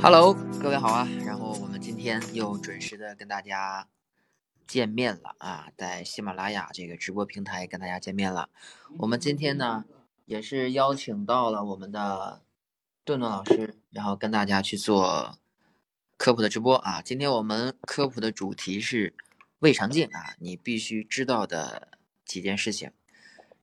[0.00, 0.32] Hello，
[0.62, 1.08] 各位好啊！
[1.26, 3.88] 然后我们今天又准时的跟大家
[4.64, 8.48] 见面了啊，在喜马拉雅这个直播平台跟大家见面了。
[8.98, 9.84] 我们今天呢
[10.24, 12.42] 也是邀请到了我们的
[13.04, 15.36] 顿顿老师，然后跟大家去做
[16.16, 17.02] 科普的直播啊。
[17.02, 19.12] 今天我们科普的主题是
[19.58, 21.88] 胃肠镜啊，你必须知道的
[22.24, 22.92] 几件事情。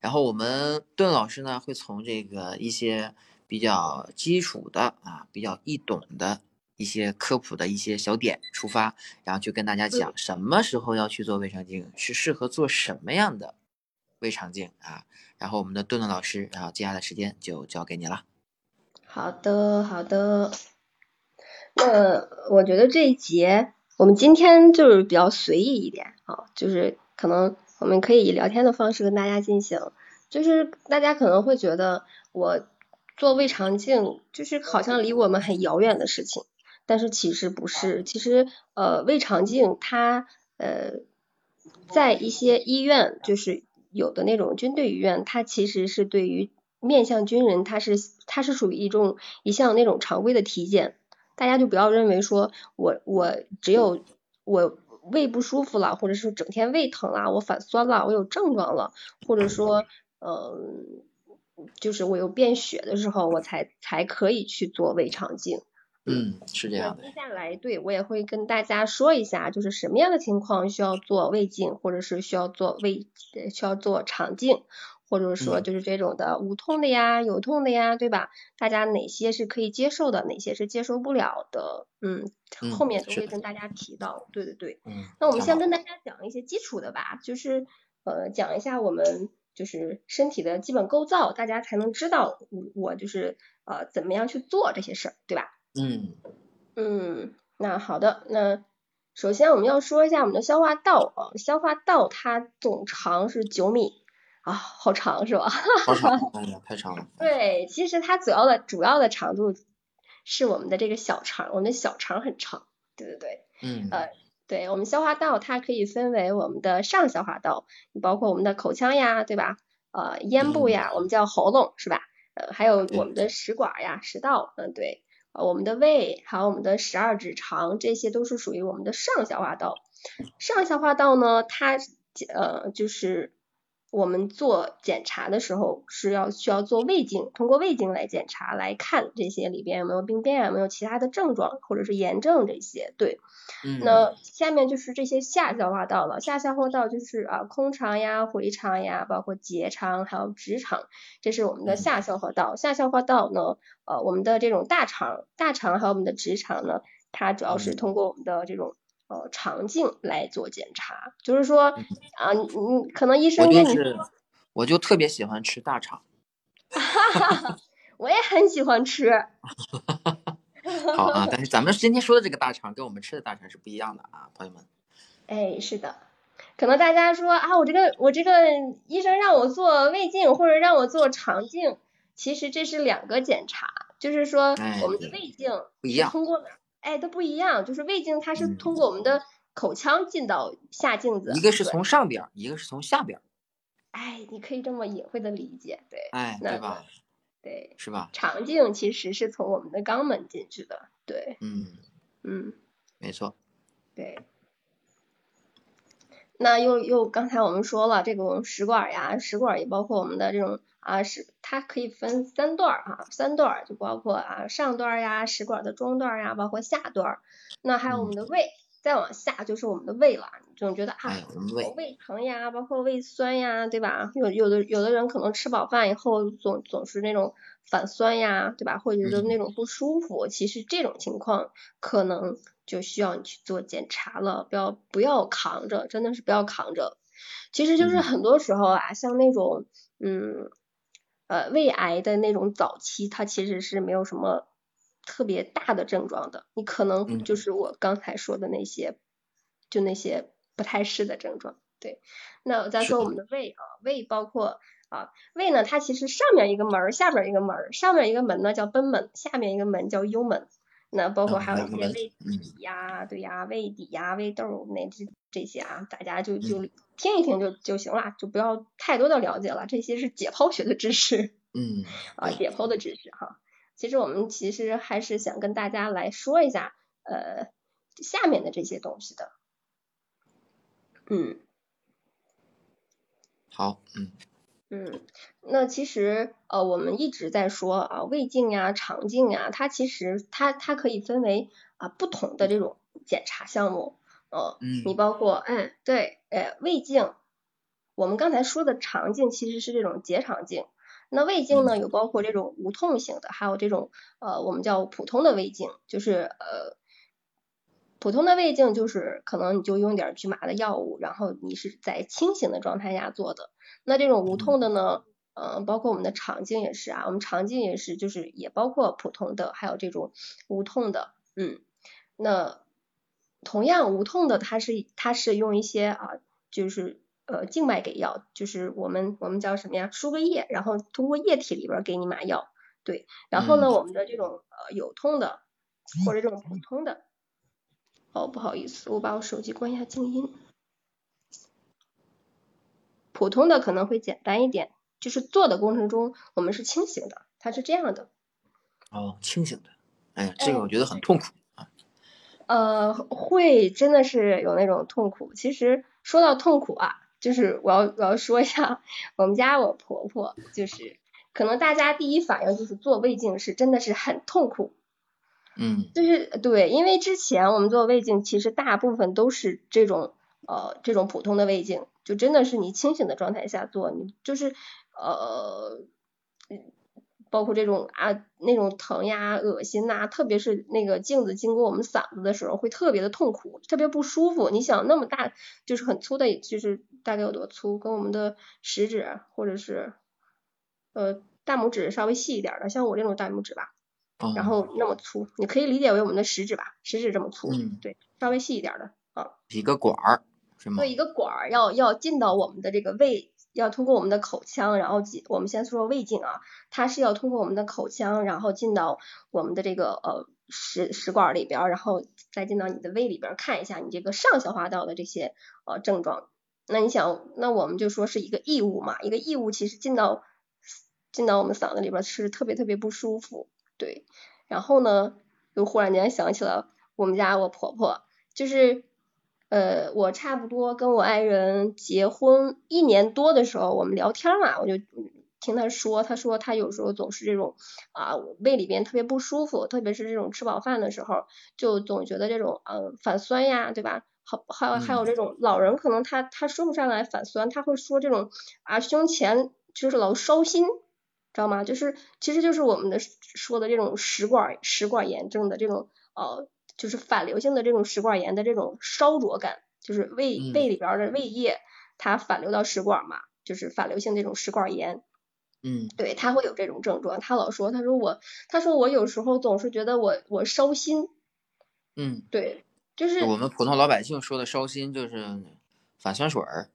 [0.02, 3.16] 然后我们顿老师呢会从这个一些。
[3.48, 6.42] 比较基础的啊，比较易懂的
[6.78, 13.54] 一些科普的一些小点出发，然后去跟大家讲什么时候要去做胃肠镜，是适合做什么样的
[14.20, 15.06] 胃肠镜啊。
[15.38, 18.24] 然后我们的顿顿老师，然后接下来时间就交给你了。
[19.06, 20.52] 好的，好的。
[21.76, 29.80] 那我觉得这一节我们今天就是比较随意一点啊，就是可能我们可以以聊天的方式跟大家进行，
[30.30, 32.68] 就是大家可能会觉得我。
[33.18, 36.44] 做胃肠镜就是好像离我们很遥远的事情，
[36.86, 38.04] 但是其实不是。
[38.04, 41.00] 其实呃，胃肠镜它呃，
[41.90, 47.96] 在一些医院，就是有的那种军队医院，它其实是对于面向军人，它是
[48.26, 50.98] 它是属于一种一项那种常规的体检。
[51.36, 54.04] 大家就不要认为说我我只有
[54.44, 58.94] 我胃不舒服了，或者是整天胃疼了，我反酸了，我有症状了，
[59.26, 59.86] 或者说
[60.20, 61.04] 嗯。
[61.80, 65.62] 就是我有便血的时候，我才才可以去做胃肠镜。
[66.08, 67.04] 嗯，是这样的。
[67.04, 73.08] 接下来，对我也会跟大家说一下，就是什么样的情况需要做胃镜，或者是需要做胃
[73.52, 74.62] 需要做肠镜，
[75.10, 78.30] 或者说就是这种的无痛的呀、有痛的呀，对吧？
[78.60, 81.88] 大家哪些是可以接受的，哪些是接受不了的？
[82.02, 82.30] 嗯，
[82.72, 84.28] 后面都会跟大家提到。
[84.32, 84.80] 对对对。
[84.86, 85.06] 嗯。
[85.20, 87.66] 那我们先跟大家讲一些基础的吧，就是
[88.04, 89.30] 呃讲一下我们。
[89.56, 95.58] 就是身体的基本构造，大家才能知道我我就是呃怎么样去做这些事儿，对吧？
[95.74, 96.14] 嗯
[96.76, 98.64] 嗯，那好的，那
[99.14, 104.04] 首先我们要说一下我们的消化道啊，消化道它总长是九米
[104.42, 105.50] 啊，好长是吧？
[105.86, 107.08] 好长，哎呀，太长了。
[107.18, 109.56] 对，其实它主要的主要的长度
[110.26, 114.10] 是我们的这个小肠，我们的小肠很长，对对对，嗯呃。
[114.48, 117.66] 对我们消化道，它可以分为我们的上消化道，
[118.02, 119.58] 包括我们的口腔呀，对吧？
[119.92, 122.02] 呃，咽部呀，我们叫喉咙，是吧？
[122.36, 129.76] 呃，还有我们的食管呀，食道，嗯，对，呃，我们的胃，还有我们的十二指肠，这些都是属于我们的上消化道。
[130.40, 131.78] 上消化道呢，它
[132.34, 133.34] 呃就是。
[133.96, 142.94] 我们做检查的时候是要需要做胃镜，通过胃镜来检查来看这些里边有没有病变，有没有其他的症状或者是炎症这些。
[142.98, 143.22] 对，
[143.64, 150.84] 嗯，那下面就是这些下消化道了，下消化道就是啊空肠呀、回肠呀，包括结肠还有直肠，
[151.22, 152.58] 这是我们的下消化道。
[152.58, 156.82] 下消化道呢，呃，我们的这种大肠、大肠还有我们的直肠呢，
[157.14, 158.76] 它主要是通过我们的这种。
[159.08, 161.66] 呃，肠镜来做检查，就是说
[162.18, 163.78] 啊，你你可能医生跟你，
[164.54, 166.02] 我就特别喜欢吃大肠，
[166.72, 167.58] 哈哈，
[167.98, 169.12] 我也很喜欢吃，
[170.96, 174.66] 好啊，但是咱们今天说的这个大肠跟我们吃的大肠是不一样的啊，朋友们。
[175.28, 175.96] 哎，是的，
[176.58, 178.32] 可能大家说啊，我这个我这个
[178.88, 181.78] 医生让我做胃镜或者让我做肠镜，
[182.16, 185.52] 其实这是两个检查，就是说我们的胃镜
[185.82, 186.46] 不一样，通过哪？
[186.86, 189.24] 哎，都不一样，就是胃镜它是通过我们的
[189.56, 193.20] 口腔进到下镜子，一个是从上边，一个是从下边。
[193.90, 196.86] 哎，你可以这么隐晦的理解，对，哎，对吧？
[197.42, 198.10] 对，是吧？
[198.14, 201.66] 肠镜其实是从我们的肛门进去的，对，嗯
[202.24, 202.54] 嗯，
[203.00, 203.36] 没错，
[203.96, 204.20] 对。
[206.40, 210.60] 那又又刚才我们说了，这种食管呀，食管也包括我们的这种。
[210.86, 217.20] 啊，是它可以分三段儿哈，三段儿就包括啊上段儿呀，食管的中段儿呀，包括下段儿。
[217.64, 218.52] 那还有我们的胃，
[218.84, 220.28] 再往下就是我们的胃了。
[220.56, 221.12] 总觉得啊，
[221.76, 224.12] 胃疼呀，包括胃酸呀，对吧？
[224.14, 227.34] 有有的有的人可能吃饱饭以后总总是那种
[227.66, 228.78] 反酸呀，对吧？
[228.78, 231.50] 或者是那种不舒服，其实这种情况
[231.80, 236.98] 可能就需要你去做检查了，不要不要扛着，真的是不要扛着。
[237.52, 239.66] 其实就是很多时候啊，像那种
[240.00, 240.50] 嗯。
[241.28, 244.48] 呃，胃癌的那种早期，它其实是没有什么
[245.08, 249.00] 特别大的症状的，你可能就是我刚才说的那些，
[249.72, 251.58] 就那些不太适的症状。
[251.80, 252.00] 对，
[252.44, 254.60] 那再说我们的胃啊，胃包括
[254.90, 260.48] 啊，胃呢，它其实上面一个门，下边一个门，上面一个门呢叫贲门，下面一个门叫幽门。
[260.96, 266.66] 那包括还有一些胃底呀，对呀，胃底呀，胃窦那这这些啊，大家就就
[266.98, 269.66] 听一听就就行了，就不要太多的了解了。
[269.68, 271.84] 这些是解剖学的知识，嗯，
[272.16, 273.40] 啊，解剖的知识哈。
[273.76, 277.52] 其实我们其实还是想跟大家来说一下，呃，
[278.02, 279.32] 下面的这些东西的。
[281.08, 281.40] 嗯，
[283.50, 284.12] 好，嗯。
[284.76, 285.02] 嗯，
[285.42, 292.76] 那其实呃，我们一直在说啊，胃镜呀、肠镜呀，它其实它它可以分为啊不同的这种
[293.06, 293.96] 检查项目，
[294.30, 297.14] 呃，你包括哎对，哎胃镜，
[297.96, 300.66] 我们刚才说的肠镜其实是这种结肠镜，
[301.10, 306.76] 那胃镜呢有包括这种无痛型的，还有这种呃我们叫普通的胃镜，就是呃。
[308.06, 313.50] 普通的胃镜就是可能你就用点局麻的药物，然后你是在清醒的状态下做的。
[313.84, 315.04] 那这种无痛的呢，
[315.34, 320.14] 嗯，包括我们的肠镜也是啊，我们肠镜也是，就是也包括普通的，还有这种
[320.48, 321.62] 无痛的，嗯。
[322.16, 322.60] 那
[323.42, 326.08] 同样无痛的，它是它是用一些啊，
[326.52, 329.90] 就是呃静脉给药，就是我们我们叫什么呀？
[329.92, 332.50] 输个液，然后通过液体里边给你麻药，
[332.84, 333.08] 对。
[333.32, 335.40] 然后呢，我们的这种呃有痛的
[336.06, 337.02] 或者这种普通的。
[338.16, 340.34] 哦，不好意思，我把我手机关一下静音。
[343.12, 344.72] 普通的可能会简单一点，
[345.02, 348.08] 就是做的过程中我们是清醒的，它是这样的。
[348.90, 349.70] 哦，清醒的，
[350.14, 351.26] 哎呀，这个我觉得很痛苦
[351.56, 351.68] 啊。
[352.46, 355.34] 呃，会真的是有那种痛苦。
[355.34, 358.82] 其实说到痛苦啊，就是我要我要说一下，
[359.18, 360.98] 我们家我婆婆就是，
[361.34, 364.72] 可能大家第一反应就是做胃镜是真的是很痛苦。
[365.58, 370.14] 嗯，就是对，因为之前我们做胃镜，其实大部分都是这种
[370.48, 374.54] 呃这种普通的胃镜，就真的是你清醒的状态下做，你就是
[374.98, 375.82] 呃，
[377.30, 384.50] 包括这种啊那种疼呀、恶心呐，特别是那个镜子经过我们嗓子的时候，会特别的痛苦，特别不舒服。
[384.50, 385.34] 你想那么大，
[385.66, 387.78] 就是很粗的，就是大概有多粗？
[387.80, 389.94] 跟我们的食指或者是
[390.94, 393.75] 呃大拇指稍微细一点的，像我这种大拇指吧。
[394.36, 399.32] 然后那么粗，你可以理解为我们的食指吧，食指这么粗，嗯对，稍微细一点的啊。
[399.50, 400.24] 一个管儿
[400.58, 400.78] 是吗？
[400.78, 405.24] 对，一个管儿要要进到我们的这个胃，要通过我们的口腔，然后进。
[405.28, 406.40] 我们先说胃镜啊，
[406.70, 409.00] 它是要通过我们的口腔，然后进到
[409.32, 412.02] 我们的这个呃食食管里边，然后
[412.32, 415.34] 再进到你的胃里边，看一下你这个上消化道的这些
[415.66, 416.30] 呃症状。
[416.68, 420.24] 那你想，那我们就说是一个异物嘛，一个异物其实进到
[421.12, 423.50] 进到我们嗓子里边是特别特别不舒服。
[423.78, 424.06] 对，
[424.48, 425.16] 然后呢，
[425.54, 428.02] 又忽然间想起了我们家我婆婆，
[428.34, 428.84] 就是
[429.50, 434.84] 呃，我差不多跟我爱人结婚一年多的时候，我们聊天嘛，我就
[435.40, 437.56] 听她说，她说她有时候总是这种
[437.92, 441.26] 啊，胃里边特别不舒服，特别是这种吃饱饭的时候，
[441.58, 444.04] 就总觉得这种呃反酸呀，对吧？
[444.24, 448.32] 好，还有还有这种老人可能他他说不上来反酸，他会说这种
[448.64, 450.66] 啊胸前就是老烧心。
[451.36, 451.66] 知道吗？
[451.66, 456.48] 就是，其实就是我们的说的这种食管食管炎症的这种呃，
[456.78, 461.58] 就是反流性的这种食管炎的这种烧灼感，就是胃胃里边的胃液
[461.98, 465.04] 它反流到食管嘛，就是反流性这种食管炎。
[465.62, 471.10] 嗯，对他会有这种症状，他老说，他说我，他说我有时候总是觉得我我烧心。
[471.98, 472.64] 嗯，对，
[472.96, 475.44] 就是我们普通老百姓说的烧心就是
[476.00, 476.70] 反酸水儿。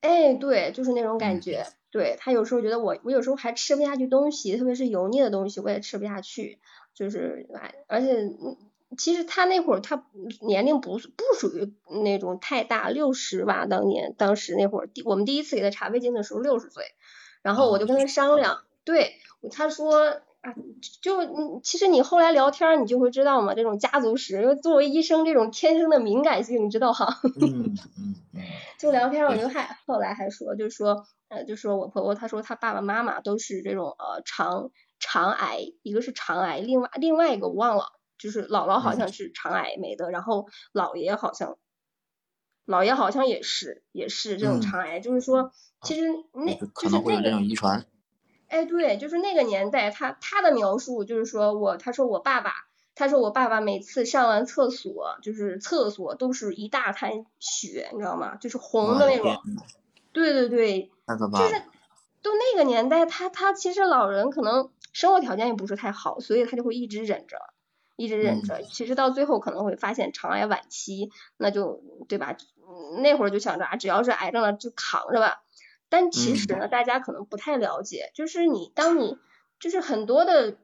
[0.00, 1.66] 哎，对，就是那种感觉。
[1.90, 6.58] 对他有时候觉得我，我有时候还吃不下去东西，特别是油腻的东西，我也吃不下去。
[6.94, 7.48] 就是，
[7.86, 8.30] 而且
[8.96, 10.06] 其实他那会儿他
[10.40, 16.84] 年龄不不属于那种太大，六十吧，当年当时那会儿第我们第一次给他查胃镜的时候六十岁，
[17.42, 19.12] 然后我就跟他商量，对，
[19.50, 20.20] 他说。
[20.40, 20.54] 啊，
[21.02, 27.20] 就你其实你后来聊天，你就会知道嘛，这种家族史，因为作为医生这种天生的敏感性，你知道哈。
[27.42, 28.42] 嗯嗯嗯。
[28.78, 41.58] 就聊天，我就还后来还说，就说呃，就说我婆婆，她说她爸爸妈妈都是这种呃肠肠癌，一个是肠癌，另外另外一个我忘了，就是姥姥好像是肠癌没的，然后姥爷好像
[42.64, 45.50] 姥爷好像也是也是这种肠癌，就是说
[45.82, 46.02] 其实
[46.32, 47.84] 那可能会有这种遗传。
[48.48, 52.52] 哎，对，就是那个年代，他他的描述就是说我，他说我爸爸，
[52.94, 58.36] 他说我爸爸每次上完厕所，就是厕所都是一大滩血，你知道吗？
[58.36, 59.36] 就是红的那种。
[60.12, 60.90] 对对对。
[61.08, 61.62] 就是
[62.22, 67.38] 都那个年代，他他其实老人可能生活条件也不是太好，所以他就会一直忍着，
[67.96, 68.62] 一直忍着。
[68.62, 72.36] 其实到最后可能会发现肠癌晚期，那就对吧？
[73.00, 75.42] 那会儿就想着啊，只要是癌症了就扛着吧。
[75.88, 79.18] 但其实呢，大家可能不太了解，就是你当你
[79.58, 80.58] 就是很多的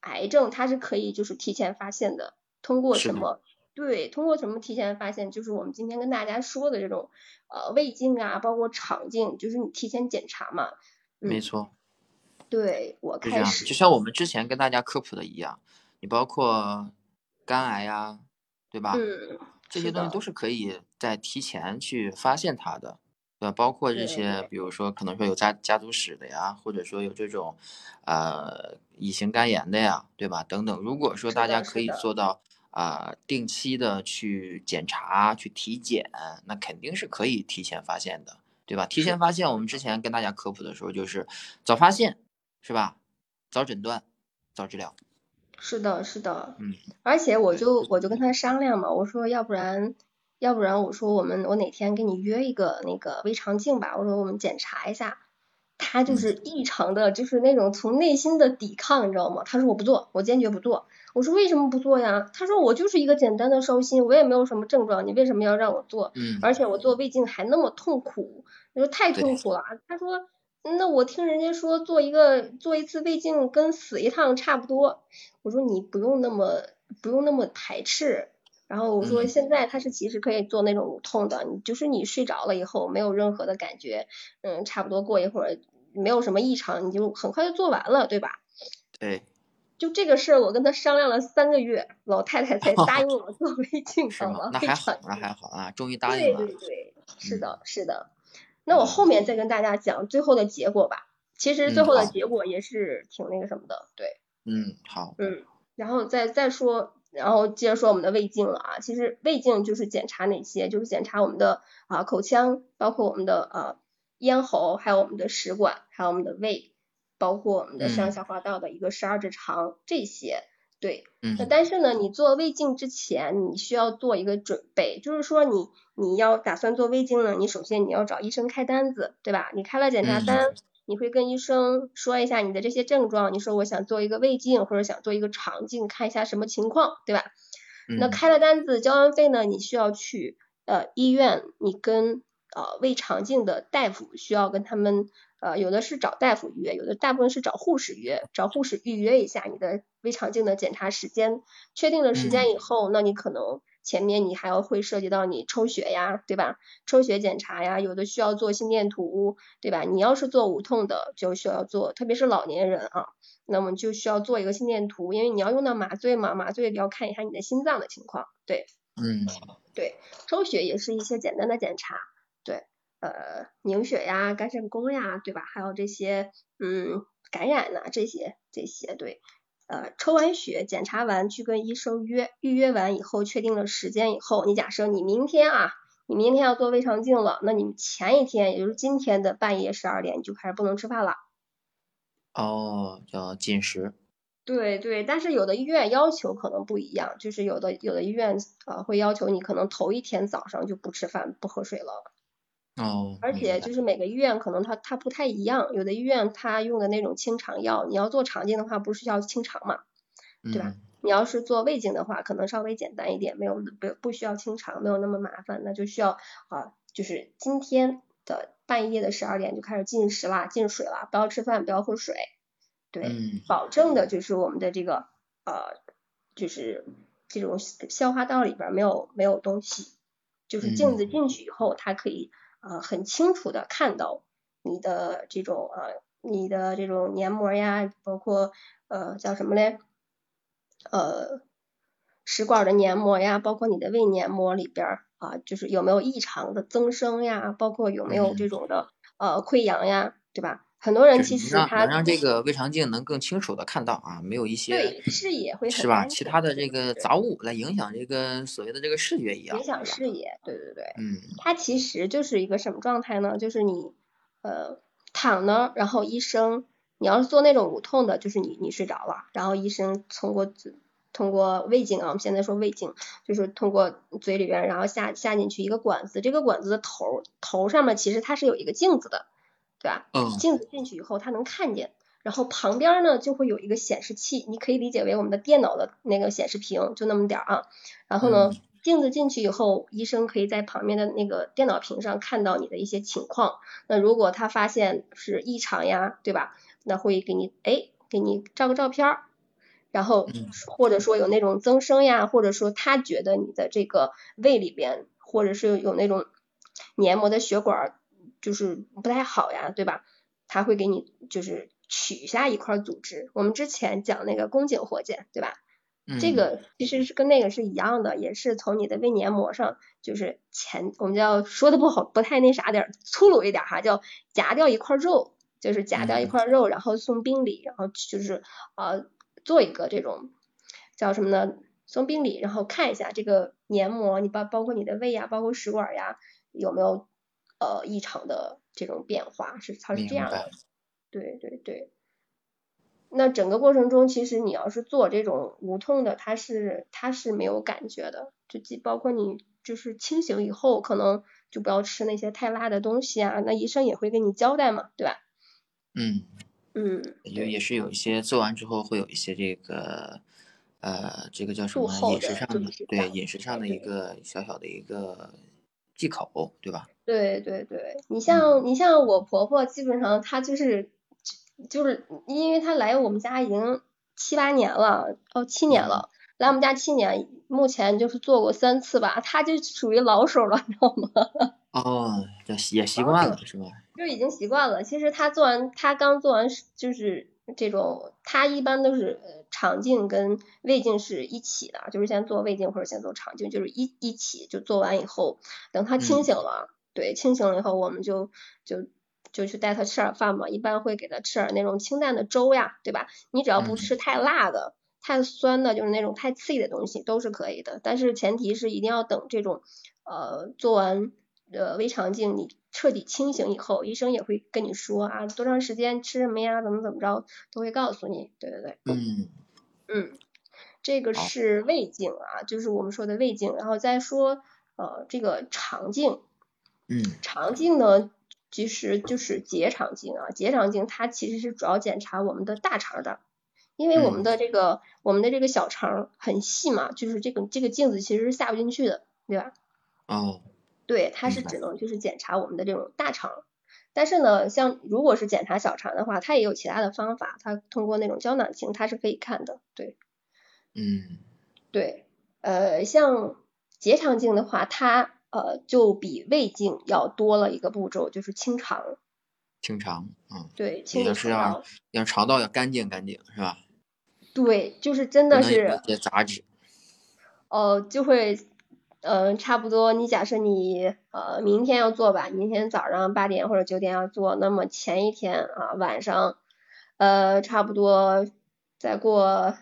[0.00, 3.40] 癌症，它是可以就是提前发现的，通过什么？
[3.74, 5.30] 对，通过什么提前发现？
[5.30, 7.08] 就是我们今天跟大家说的这种
[7.48, 10.70] 呃胃镜啊，包括肠镜，就是你提前检查嘛。
[11.18, 11.70] 没错。
[12.48, 15.60] 对我就这样子，开始，就像我们之前跟大家科普的一样，
[16.00, 16.90] 你包括
[17.46, 18.18] 肝癌呀，
[18.70, 18.94] 对吧？
[18.96, 19.38] 嗯，
[19.68, 22.98] 这些东西都是可以在提前去发现它的，
[23.40, 23.52] 对吧？
[23.52, 27.56] 包括这些，比如说可能说有家家族史的呀，或者说有这种
[28.04, 30.44] 呃乙型肝炎的呀，对吧？
[30.44, 30.78] 等等。
[30.80, 36.10] 如果说大家可以做到啊、定期的去检查、去体检，
[36.44, 38.86] 那肯定是可以提前发现的，对吧？
[38.86, 41.26] 提前发现，我们之前跟大家科普的时候就是
[41.64, 42.18] 早发现，
[42.60, 42.96] 是吧？
[43.50, 44.04] 早诊断，
[44.54, 44.94] 早治疗。
[45.58, 49.94] 是的，是的，嗯，而且我就我就跟他商量嘛，我说要不然
[50.40, 55.18] 要不然我说我们我哪天给你约一个那个胃肠镜吧，我说我们检查一下。
[55.82, 59.42] 他就嗯是异常的，就是那种从内心的抵抗，你知道吗？
[59.46, 60.86] 他说我不做，我坚决不做。
[61.14, 62.30] 我说为什么不做呀？
[62.34, 66.12] 他说我就是一个简单的烧心，我也没有什么症状，你为什么要让我做？
[66.14, 68.44] 嗯，而且我做胃镜还那么痛苦，
[68.74, 69.62] 我说太痛苦了。
[69.88, 70.26] 他说，
[70.62, 75.02] 那我听人家说做一个做一次胃镜跟死一趟差不多。
[75.40, 76.62] 我说你不用那么
[77.00, 78.28] 不用那么排斥。
[78.70, 84.06] 然后我说嗯现在他是其实可以做那种无痛的，你就是你睡着了以后没有任何的感觉，
[84.42, 85.58] 嗯，差不多过一会儿
[85.92, 88.38] 没有什么异常，你就很快就做完了，对吧？
[89.00, 89.24] 对，
[89.76, 94.50] 就这个事儿，我跟他商量了三个月，老太太才答应 我做胃镜，是吗好吗？？
[94.52, 96.38] 那还好那还好啊，终于答应了。
[96.38, 98.10] 对对对，是嗯的，是的。
[98.62, 101.08] 那我后面再跟大家讲最后的结果吧。
[101.36, 105.42] 其实最后的结果也是挺那个什么的，对，嗯，好，嗯，
[105.74, 108.78] 然后再再说，然后接着说我们的胃镜了啊。
[108.80, 113.76] 其实胃镜就是检查哪些，就是检查我们的啊口腔，包括我们的呃
[114.18, 116.72] 咽喉，还有我们的食管，还有我们的胃，
[117.18, 120.44] 包括我们的上嗯消化道的一个十二指肠这些。
[120.80, 129.50] 对，那嗯但是呢，你做胃镜之前，你需要做一个准备，就是说你你要打算做胃镜呢，你首先你要找医生开单子，对吧？
[129.54, 130.54] 你开了检查嗯单，
[130.90, 137.26] 你会跟医生说一下你的这些症状，你说我想做一个胃镜或者想做一个肠镜，看一下什么情况，对吧？
[137.96, 138.10] 那嗯。
[138.10, 142.24] 开了单子，交完费呢，你需要去呃医院，你跟
[142.56, 145.08] 呃胃肠镜的大夫需要跟他们
[145.40, 151.40] 呃有的是找大夫约，有的大部分是找护士约，找护士预约一下你的胃肠镜的检查时间，
[151.76, 156.58] 确定了时间以后，那你可能前面你还要会涉及到你抽血呀，对吧？
[156.86, 159.82] 抽血检查呀，有的需要做心电图，对吧？
[159.82, 163.06] 你要是做无痛的，就需要做，特别是老年人啊，
[163.46, 168.26] 那么就需要做一个心电图，因为你要用到麻醉嘛，麻醉要看一下你的心脏的情况。
[168.46, 168.66] 对
[169.00, 169.24] 嗯
[169.74, 169.96] 对，
[170.28, 171.96] 抽血也是一些简单的检查，
[172.44, 172.64] 对，
[173.00, 175.42] 呃，凝血呀、肝肾功呀，对吧？
[175.46, 179.20] 还有这些嗯感染呐、这些这些对。
[179.70, 185.72] 呃，抽完血，检查完去跟医生约，预约完以后，确定了时间以后，你假设你明天啊，
[186.06, 191.14] 你明天要做胃肠镜了，那你前一天，也就是今天的半夜十二点，你就开始不能吃饭了。
[192.34, 193.94] 哦，要进食。
[194.44, 202.10] 对对，但是有的医院要求可能不一样，就是有的有的医院呃会要求你可能头一天早上就不吃饭不喝水了，
[202.82, 209.80] 哦，而且就是每个医院可能它它不太一样，有的医院它用的那种清肠药，你要做肠镜的话不是要清肠嘛，
[210.42, 210.80] 对吧嗯。
[211.02, 216.18] 你要是做胃镜的话，可能稍微简单一点，没有不不需要清肠，没有那么麻烦，那就需要
[216.48, 222.14] 啊，就是今天的半夜的十二点就开始进食啦，进水啦，不要吃饭，不要喝水，
[222.90, 225.06] 对，嗯保证的就是我们的这个
[225.44, 225.80] 呃，
[226.34, 226.84] 就是
[227.28, 229.92] 这种消化道里边儿没有没有东西，
[230.48, 232.30] 就是镜子进去以后，它可以
[232.60, 234.22] 呃很清楚的看到
[234.62, 238.52] 你的这种呃你的这种黏膜呀，包括
[238.88, 239.78] 呃叫什么嘞？
[240.90, 241.42] 呃，
[242.24, 248.88] 食管的黏膜呀，包括你的胃黏膜里边儿啊，就是有没有异常的增生呀，包括有没有这种的
[249.18, 250.64] 呃溃疡呀，对吧？
[250.80, 256.06] 很多人其实他让能让这个胃肠镜能更清楚的看到啊，没有一些对视野会很是吧？
[256.06, 263.36] 其他的这个杂物来影响这个所谓的这个视觉一样，影响视野，对对对，嗯它其实就是一个什么状态呢？
[263.36, 263.92] 就是你
[264.40, 264.80] 呃
[265.12, 266.64] 躺呢，然后医生
[266.96, 270.74] 你要是做那种无痛的，就是你你睡着了，然后医生通过嘴
[271.12, 272.94] 通过胃镜啊，我们现在说胃镜，
[273.26, 279.26] 就是通过嘴里边，然后下下进去一个管子，这个管子的头头上面其实它是有一个镜子的，
[279.80, 280.06] 对吧？
[280.12, 281.90] 嗯镜子进去以后，它能看见，
[282.22, 287.62] 然后旁边呢就会有一个显示器，你可以理解为我们的电脑的那个显示屏，就那么点儿啊。
[288.06, 293.56] 然后呢，嗯镜子进去以后，医生可以在旁边的那个电脑屏上看到你的一些情况。
[293.86, 296.56] 那如果他发现是异常呀，对吧？
[296.82, 299.24] 那会给你哎给你照个照片儿，
[299.90, 306.24] 然后嗯或者说有那种增生呀，或者说他觉得你的这个胃里边，或者是有那种
[306.94, 307.94] 黏膜的血管儿
[308.40, 310.04] 就是不太好呀，对吧？
[310.48, 313.30] 他会给你就是取下一块组织。
[313.34, 315.54] 我们之前讲那个宫颈活检，对吧？
[316.20, 328.42] 这嗯个其实是跟那个是一样的，也是从你的胃黏膜上，就是前我们叫说的不好，不太那啥点儿，粗鲁一点儿哈，叫夹掉一块肉，就是夹掉一嗯块肉，然后送病理，然后就是
[328.74, 329.06] 呃
[329.44, 330.30] 做一个这种
[330.96, 331.54] 叫什么呢？
[331.86, 336.18] 送病理，然后看一下这个黏膜，你包包括你的胃呀，包括食管呀，
[336.50, 337.06] 有没有
[337.60, 340.50] 呃异常的这种变化，是它是这样的。
[341.10, 341.90] 对对对。
[343.12, 355.18] 那整个过程中，其实你要是做这种无痛的，它是它是没有感觉的，就既包括你就是清醒以后，可能就不要吃那些太辣的东西啊，那医生也会跟你交代嘛，对吧？
[355.96, 356.22] 嗯，
[356.74, 360.20] 嗯，对，也也是有一些做完之后会有一些这个
[360.78, 365.34] 呃，这个叫什么饮食上的对饮食上的一个小小的一个
[366.00, 366.86] 忌口，对吧？
[367.04, 370.90] 对对对，你嗯像你像我婆婆，基本上她就是
[371.68, 373.82] 就是因为她来我们家已经
[374.16, 381.10] 七八年了，哦七年嗯了，来我们家七年，目前就是做过三次吧，她就属于老手了，你知道吗？
[381.72, 383.64] 哦，这也习惯了是吧？
[383.96, 384.82] 就已经习惯了。
[384.82, 395.40] 其实她做完，她刚做完就是这种，他一般都是呃肠镜跟胃镜是一起的，就是先做胃镜或者先做肠镜，就是一一起就做完以后，
[395.72, 398.30] 等他清嗯醒了，对，清醒了以后，我们就
[398.64, 398.86] 就
[399.32, 403.06] 就去带他吃点饭嘛，一般会给他吃点那种清淡的粥呀，对吧？
[403.30, 404.74] 你只要不嗯吃太辣的。
[405.02, 409.62] 太酸的，就是那种太刺激的东西都是可以的，但是前提是一定要等这种
[410.04, 411.10] 呃做完
[411.52, 418.30] 呃胃肠镜，你彻底清醒以后，医生也会跟你说啊，多长时间吃什么呀，怎么怎么着，都会告诉你。
[418.38, 419.28] 对对对，嗯
[419.88, 420.18] 嗯，
[420.82, 424.42] 这个是胃镜啊，就是我们说的胃镜，然后再说
[424.76, 426.20] 呃这个肠镜，
[426.88, 428.10] 嗯肠镜呢
[428.50, 433.20] 其实就是结肠镜啊，结肠镜它其实是主要检查我们的大肠的。
[433.76, 439.54] 因为我们嗯的这个、我们的这个小肠很细嘛，就是这个这个镜子其实是下不进去的，对吧？
[440.06, 440.42] 哦
[440.90, 443.30] 对，它是只能就是检查我们的这种大肠，
[443.92, 449.60] 但是呢，像如果是检查小肠的话，它也有其他的方法，它通过那种胶囊镜它是可以看的。
[449.76, 449.96] 对
[450.74, 451.18] 嗯
[451.70, 452.06] 对，
[452.40, 453.36] 呃，像
[453.78, 458.98] 结肠镜的话，它呃就比胃镜要多了一个步骤，就是清肠。
[459.62, 461.64] 清肠嗯，对，清理也就是要肠道。
[461.92, 463.58] 要肠道要干净干净是吧？
[464.34, 466.42] 对，就是真的是一些杂质。
[467.48, 468.40] 呃，就会，
[469.02, 469.92] 呃，差不多。
[469.92, 476.36] 你假设你呃明天要做吧，明天早上八点或者九点要做，那么前一天啊晚上，
[476.98, 478.26] 呃，差不多
[478.78, 479.56] 再过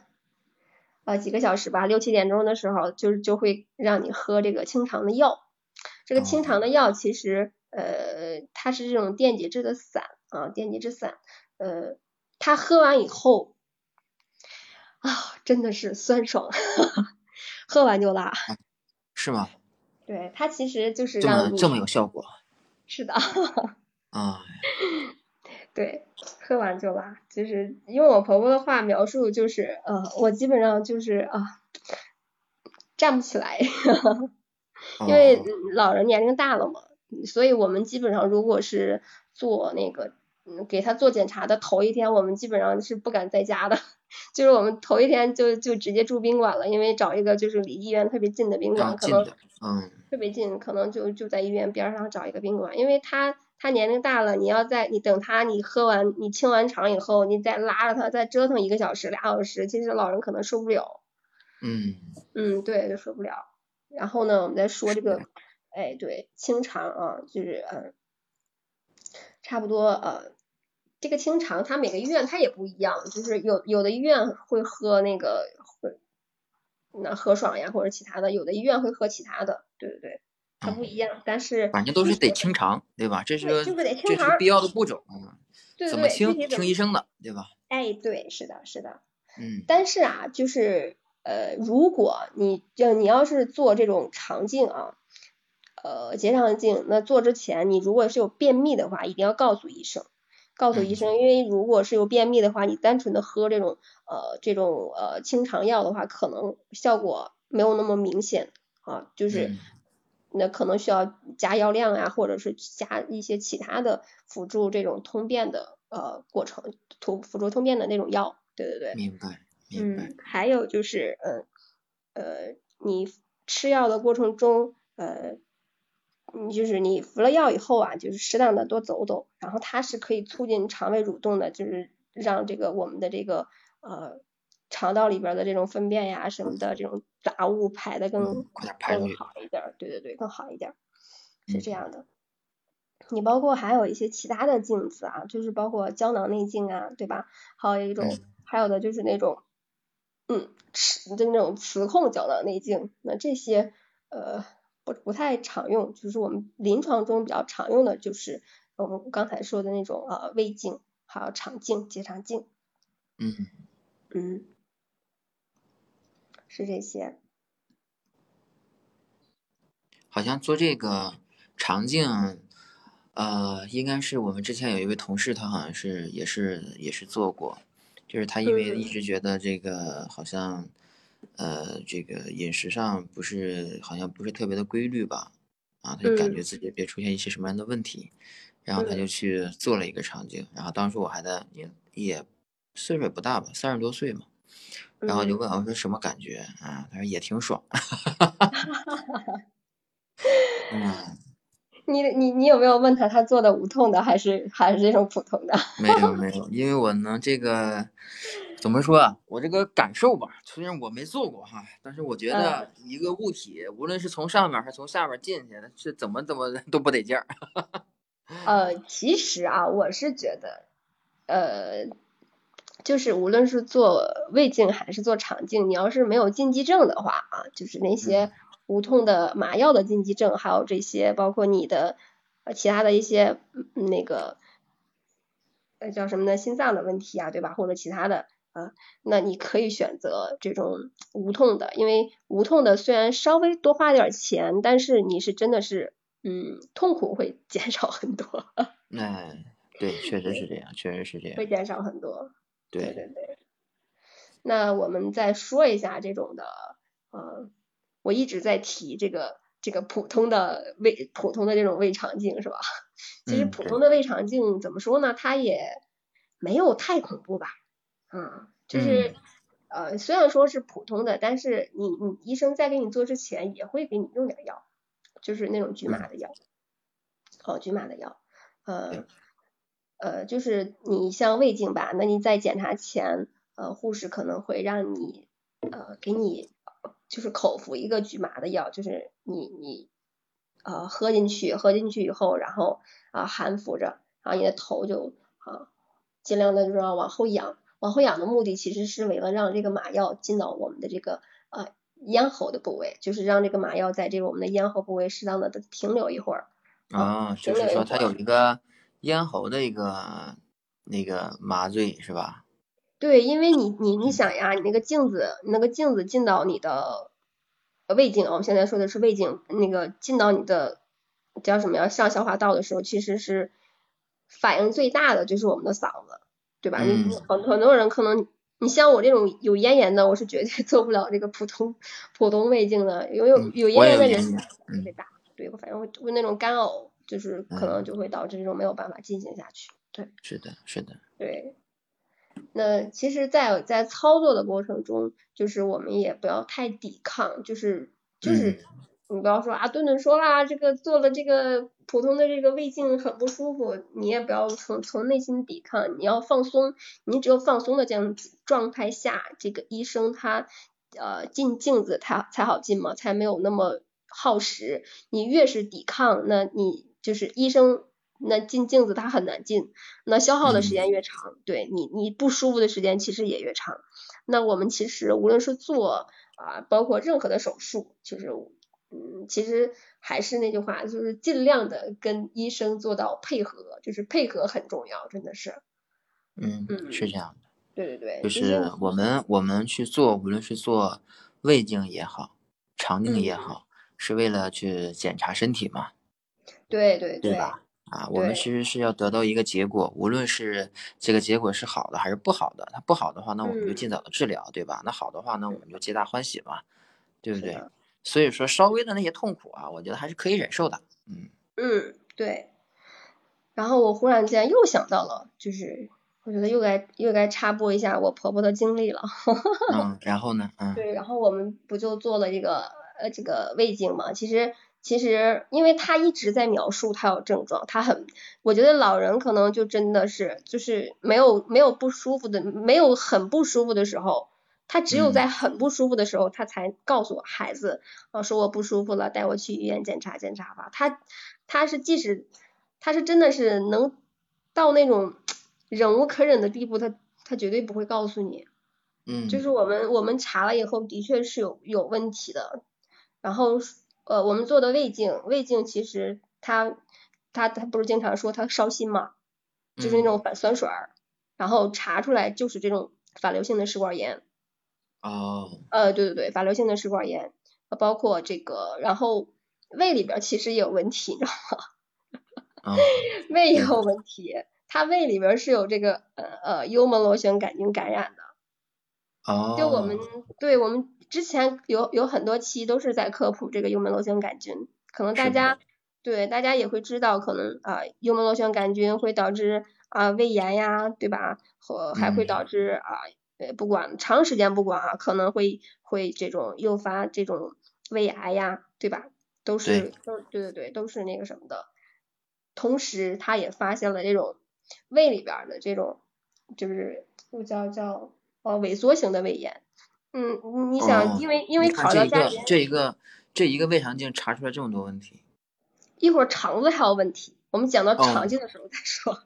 [1.05, 5.41] 呃几个小时吧，六七点钟的时候，就是就会让你喝这个清肠的药。
[6.05, 11.15] 这个清肠的药其实呃它是这种电解质的散啊，电解质散，
[11.59, 11.97] 呃，
[12.39, 13.55] 它喝完以后
[14.99, 15.11] 啊
[15.45, 16.51] 真的是酸爽。
[17.71, 18.33] 喝完就拉，
[19.29, 19.49] 是吗？
[20.07, 22.25] 对，它其实就是这么这么有效果。
[22.87, 23.13] 是的，
[24.11, 24.41] 啊？
[25.75, 26.07] 对，
[26.41, 31.61] 喝完就拉，就是用我婆婆的话描述，就是呃，我基本上就是啊、
[32.97, 33.59] 站不起来，
[35.07, 35.41] 因为
[35.75, 36.81] 老人年龄大了嘛，
[37.27, 39.03] 所以我们基本上如果是
[39.35, 40.15] 做那个
[40.47, 43.79] 嗯给他做检查的头一天，我们基本上是不敢在家的，
[44.35, 49.25] 就是我们头一天就就直接住宾馆了，因为找一个就是离医院特别近的宾馆，可能
[49.63, 49.91] 嗯。
[50.11, 61.03] 特别近，可能就就在医院边儿上找一个宾馆，因为他他年龄大了，你要在你等他你喝完你清完肠以后，你再拉着他再折腾一个小时俩小时，其实老人可能受不了，
[61.61, 61.95] 嗯。
[62.35, 63.33] 嗯，对，就受不了。
[63.91, 65.27] 然后呢，我们再说这个是，
[65.77, 67.93] 哎，对，清肠啊，就是嗯，
[69.43, 70.33] 差不多呃，
[71.01, 75.47] 这个清肠它每个医院它也不一样，就是有有的医院会喝那个
[75.81, 75.99] 会
[77.03, 80.21] 那喝爽呀或者其他的，有的医院会喝其他的，对对对，
[80.61, 83.23] 它不一样，但是反正都是得清肠，对吧？
[83.25, 85.39] 这是就是得清这是肠必要的步骤嗯。
[85.77, 87.45] 对怎么对，怎么听医生的，对吧？
[87.69, 89.01] 哎，对，是的，是的。
[89.39, 94.97] 嗯但是啊，就是呃，如果你就你要是做这种肠镜啊，
[95.85, 100.05] 呃，结肠镜，那做之前你如果是有便秘的话，一定要告诉医生，
[100.59, 109.49] 告诉医生，因为如果是有便秘的话，你单纯的喝这种呃这种呃清肠药的话，可能效果没有那么明显啊，就是。
[109.49, 109.59] 嗯
[110.31, 118.95] 那可能需要加药量啊，或者是加一些其他的辅助这种通便的呃过程，辅辅助通便的那种药，对对对。
[118.95, 119.41] 明白
[119.71, 121.47] 明白嗯，还有就是，嗯，
[122.13, 123.09] 呃，你
[123.47, 125.48] 吃药的过程中，呃，你
[126.53, 133.49] 就是你服了药以后啊，就是适当的多走走，然后它是可以促进肠胃蠕动的，就是让这个我们的这个
[133.81, 134.21] 呃
[134.71, 139.17] 肠道里边的这种粪便呀什么的这种杂物排的更嗯快点排出更。
[139.17, 140.75] 好一点儿，对对对，更好一点儿，
[141.47, 142.05] 是嗯这样的。
[143.11, 147.27] 你包括还有一些其他的镜子啊，就是包括胶囊内镜啊，对吧？
[147.57, 149.39] 还有一种，嗯还有的就是那种，
[150.27, 153.73] 嗯，磁就那种磁控胶囊内镜，那这些
[154.11, 154.45] 呃
[154.93, 158.43] 不不太常用，就是我们临床中比较常用的就是
[158.77, 162.47] 我们刚才说的那种呃胃镜，还有肠镜、结肠镜，
[163.19, 163.35] 嗯，
[164.11, 164.45] 嗯，
[166.47, 167.19] 是这些。
[170.09, 171.15] 好像做这个
[171.57, 172.09] 肠镜，
[173.13, 177.59] 呃，应该是我们之前有一位同事，他好像是也是也是做过，
[178.09, 178.81] 就是他因为嗯。
[178.81, 180.67] 一直觉得这个好像，
[181.39, 185.33] 呃，这个饮食上不是好像不是特别的规律吧，
[185.83, 188.11] 啊，他就感嗯觉自己别出现一些什么样的问题，
[188.65, 192.25] 然后他就去做了一个肠镜，然后当时我还在也也
[192.75, 194.27] 岁数也不大吧，三十多岁嘛，
[194.99, 196.89] 然后就嗯问我说什么感觉啊？
[196.91, 197.63] 他说也挺爽，
[200.75, 201.19] 嗯。
[201.89, 205.55] 你你你有没有问他他做的无痛的还是还是这种普通的？
[205.83, 207.89] 没有没有，因为我呢这个
[208.61, 209.17] 怎么说啊？
[209.27, 217.27] 我这个感受吧，虽然我没做过哈，但是我觉得一个物体，无论是从上面还是从下面进去，是怎么怎么都不得劲儿。
[218.45, 220.65] 呃，其实啊，我是觉得，
[221.27, 221.87] 呃，
[222.85, 228.31] 就是无论是做胃镜还是做肠镜，你要是没有禁忌症的话啊，就是那些
[228.69, 231.97] 无痛的麻药的禁忌症，还有这些包括你的
[232.45, 234.37] 呃其他的一些嗯那个
[235.79, 237.55] 呃叫什么呢，心脏的问题啊，对吧？
[237.55, 248.45] 或者其他的啊，那你可以选择这种无痛的，因为无痛的虽然稍微多花点钱，但是你是真的是嗯痛苦会减少很多。
[248.99, 249.45] 哎，
[249.81, 251.47] 对，确实是这样，确实是这样会。
[251.47, 252.33] 减少很多。
[252.71, 253.39] 对对，对对。
[254.43, 256.45] 那我们再说一下这种的，
[257.11, 257.51] 呃，
[258.03, 262.59] 我一直在提这个这个普通的胃普通的这种胃肠镜是吧？
[263.27, 265.15] 其实普通的胃肠镜怎么说呢？
[265.15, 265.61] 它也
[266.39, 267.49] 没有太恐怖吧，
[268.13, 269.11] 嗯，就是。
[269.11, 269.15] 嗯
[269.71, 274.63] 呃，虽然说是普通的，但是你你医生在给你做之前也会给你用点药，
[275.21, 276.33] 就是那种局麻的药，
[277.45, 278.19] 哦，局麻的药，
[278.65, 279.05] 呃，
[279.99, 285.29] 呃，就是你像胃镜吧，那你在检查前，呃，护士可能会让你
[285.71, 286.51] 呃给你
[287.09, 289.89] 就是口服一个局麻的药，就是你你
[290.63, 295.69] 呃喝进去，喝进去以后，然后啊、含服着，然后你的头就啊
[296.23, 301.69] 尽量的就是要往后仰，往后仰的目的其实是为了让这个麻药进到我们的这个呃
[302.01, 306.47] 咽喉的部位，就是让这个麻药在这个我们的咽喉部位适当的停留一会儿。
[306.91, 308.61] 啊，就是说它有一个
[309.01, 310.37] 咽喉的一个
[310.85, 312.45] 那个麻醉是吧？
[312.99, 317.11] 对，因为你你你想呀，你那个镜子，你那个镜子进到你的
[317.87, 320.81] 呃胃镜，我们现在说的是胃镜，那个进到你的
[321.43, 323.53] 叫什么呀上消化道的时候，其实是
[324.27, 326.21] 反应最大的就是我们的嗓子，
[326.61, 326.83] 对吧？
[326.83, 328.27] 你很很多人可能
[328.59, 331.77] 你像我这种有咽炎的，我是绝对 做不了这个普通
[332.17, 334.21] 普通胃镜的，因为有咽炎的人
[334.67, 335.07] 特别大，
[335.37, 340.09] 对，我反正会会那种干呕，就是可能嗯就会导致这种没有办法进行下去，对。
[340.23, 341.55] 是的，是的，对，
[342.53, 348.59] 那其实在，在操作的过程中，就是我们也不要太抵抗，就是就是
[349.09, 356.75] 你不要说啊，顿顿说啦，这个做了这个普通的这个胃镜很不舒服，你也不要从从内心抵抗，你要放松，
[357.05, 360.47] 你只有放松的这样子状态下，这个医生他
[360.99, 364.85] 呃进镜子才才好进嘛，才没有那么耗时。
[365.11, 367.83] 你越是抵抗，那你就是医生。
[368.19, 369.73] 那进镜子它很难进，
[370.05, 373.81] 那消耗的时间越长，对你你不舒服的时间其实也越长。
[374.27, 378.31] 那我们其实无论是做啊，包括任何的手术，就是
[378.91, 385.63] 嗯，其实还是那句话，就是尽量的跟医生做到配合，就是配合很重要，真的是。
[386.37, 387.49] 嗯，嗯是这样的。
[387.75, 391.01] 对对对，就是我们我们去做，无论是做
[391.43, 392.35] 胃镜也好，
[392.77, 395.93] 肠镜也嗯好，是为了去检查身体嘛，
[396.69, 397.63] 对对对吧？
[397.91, 404.83] 啊，我们其实是要得到一个结果，无论是这个结果是好的还是不好的，它不好的话，那我们就嗯尽早的治疗，对吧？
[404.85, 406.61] 那好的话呢，我们就皆大欢喜嘛，
[407.23, 407.61] 对不对？
[408.05, 410.81] 所以说，稍微的那些痛苦啊，我觉得还是可以忍受的。
[411.07, 412.51] 嗯嗯，对。
[413.55, 415.91] 然后我忽然间又想到了，就是
[416.25, 419.03] 我觉得又该又该插播一下我婆婆的经历了。
[419.75, 422.71] 嗯， 然后呢，嗯对，然后我们不就做了这个
[423.01, 424.13] 呃这个胃镜嘛？
[424.13, 424.55] 其实
[424.89, 428.07] 其实因为他一直在描述他有症状，他很，
[428.41, 434.29] 我觉得老人可能就真的是就是没有没有不舒服的，没有很不舒服的时候，
[434.67, 440.71] 他只有在很不舒服的时候，他才告诉我孩子，啊说我不舒服了，带我去医院检查检查吧。
[440.73, 441.01] 他
[441.47, 442.27] 他是即使
[442.81, 443.93] 他是真的是能
[444.55, 445.13] 到那种
[445.69, 446.95] 忍无可忍的地步，他
[447.27, 448.47] 他绝对不会告诉你。
[449.05, 452.63] 嗯，就是我们我们查了以后，的确是有有问题的，
[453.21, 453.61] 然后。
[454.09, 456.79] 呃，我们做的胃镜，胃镜其实他
[457.35, 459.11] 他他不是经常说他烧心嘛，
[459.77, 460.89] 就是那种反酸水儿，
[461.37, 462.91] 然后查出来就是这种
[463.21, 464.23] 反流性的食管炎。
[465.03, 465.51] 哦。
[465.71, 467.35] 呃，对对对，反流性的食管炎，
[467.79, 469.29] 包括这个，然后
[469.69, 471.31] 胃里边其实也有问题，你知道
[472.65, 472.77] 吗？
[473.29, 474.35] 胃也有问题，
[474.69, 478.23] 他胃里边是有这个呃呃幽门螺旋杆菌感染的。
[479.31, 479.55] 哦。
[479.59, 479.99] 就我们
[480.41, 480.95] 对我们。
[481.11, 485.59] 之前有有很多期都是在科普这个幽门螺旋杆菌，可能大家
[486.03, 491.39] 对大家也会知道，可能啊幽门螺旋杆菌会导致啊胃炎呀，对吧？
[491.59, 493.01] 和还会导致啊
[493.39, 497.55] 呃不管长时间不管啊，可能会会这种诱发这种
[497.91, 499.09] 胃癌呀，对吧？
[499.45, 501.67] 都是都对对对都是那个什么的。
[502.55, 504.37] 同时，他也发现了这种
[504.89, 506.01] 胃里边的这种
[506.57, 507.07] 就是
[507.47, 509.63] 叫叫呃萎缩型的胃炎。
[510.13, 512.97] 嗯，你想，因为因为考虑到家里，这一个
[513.35, 515.23] 这一个胃肠镜查出来这么多问题，
[515.99, 519.23] 一会儿肠子还有问题，我们讲到肠镜的时候再说。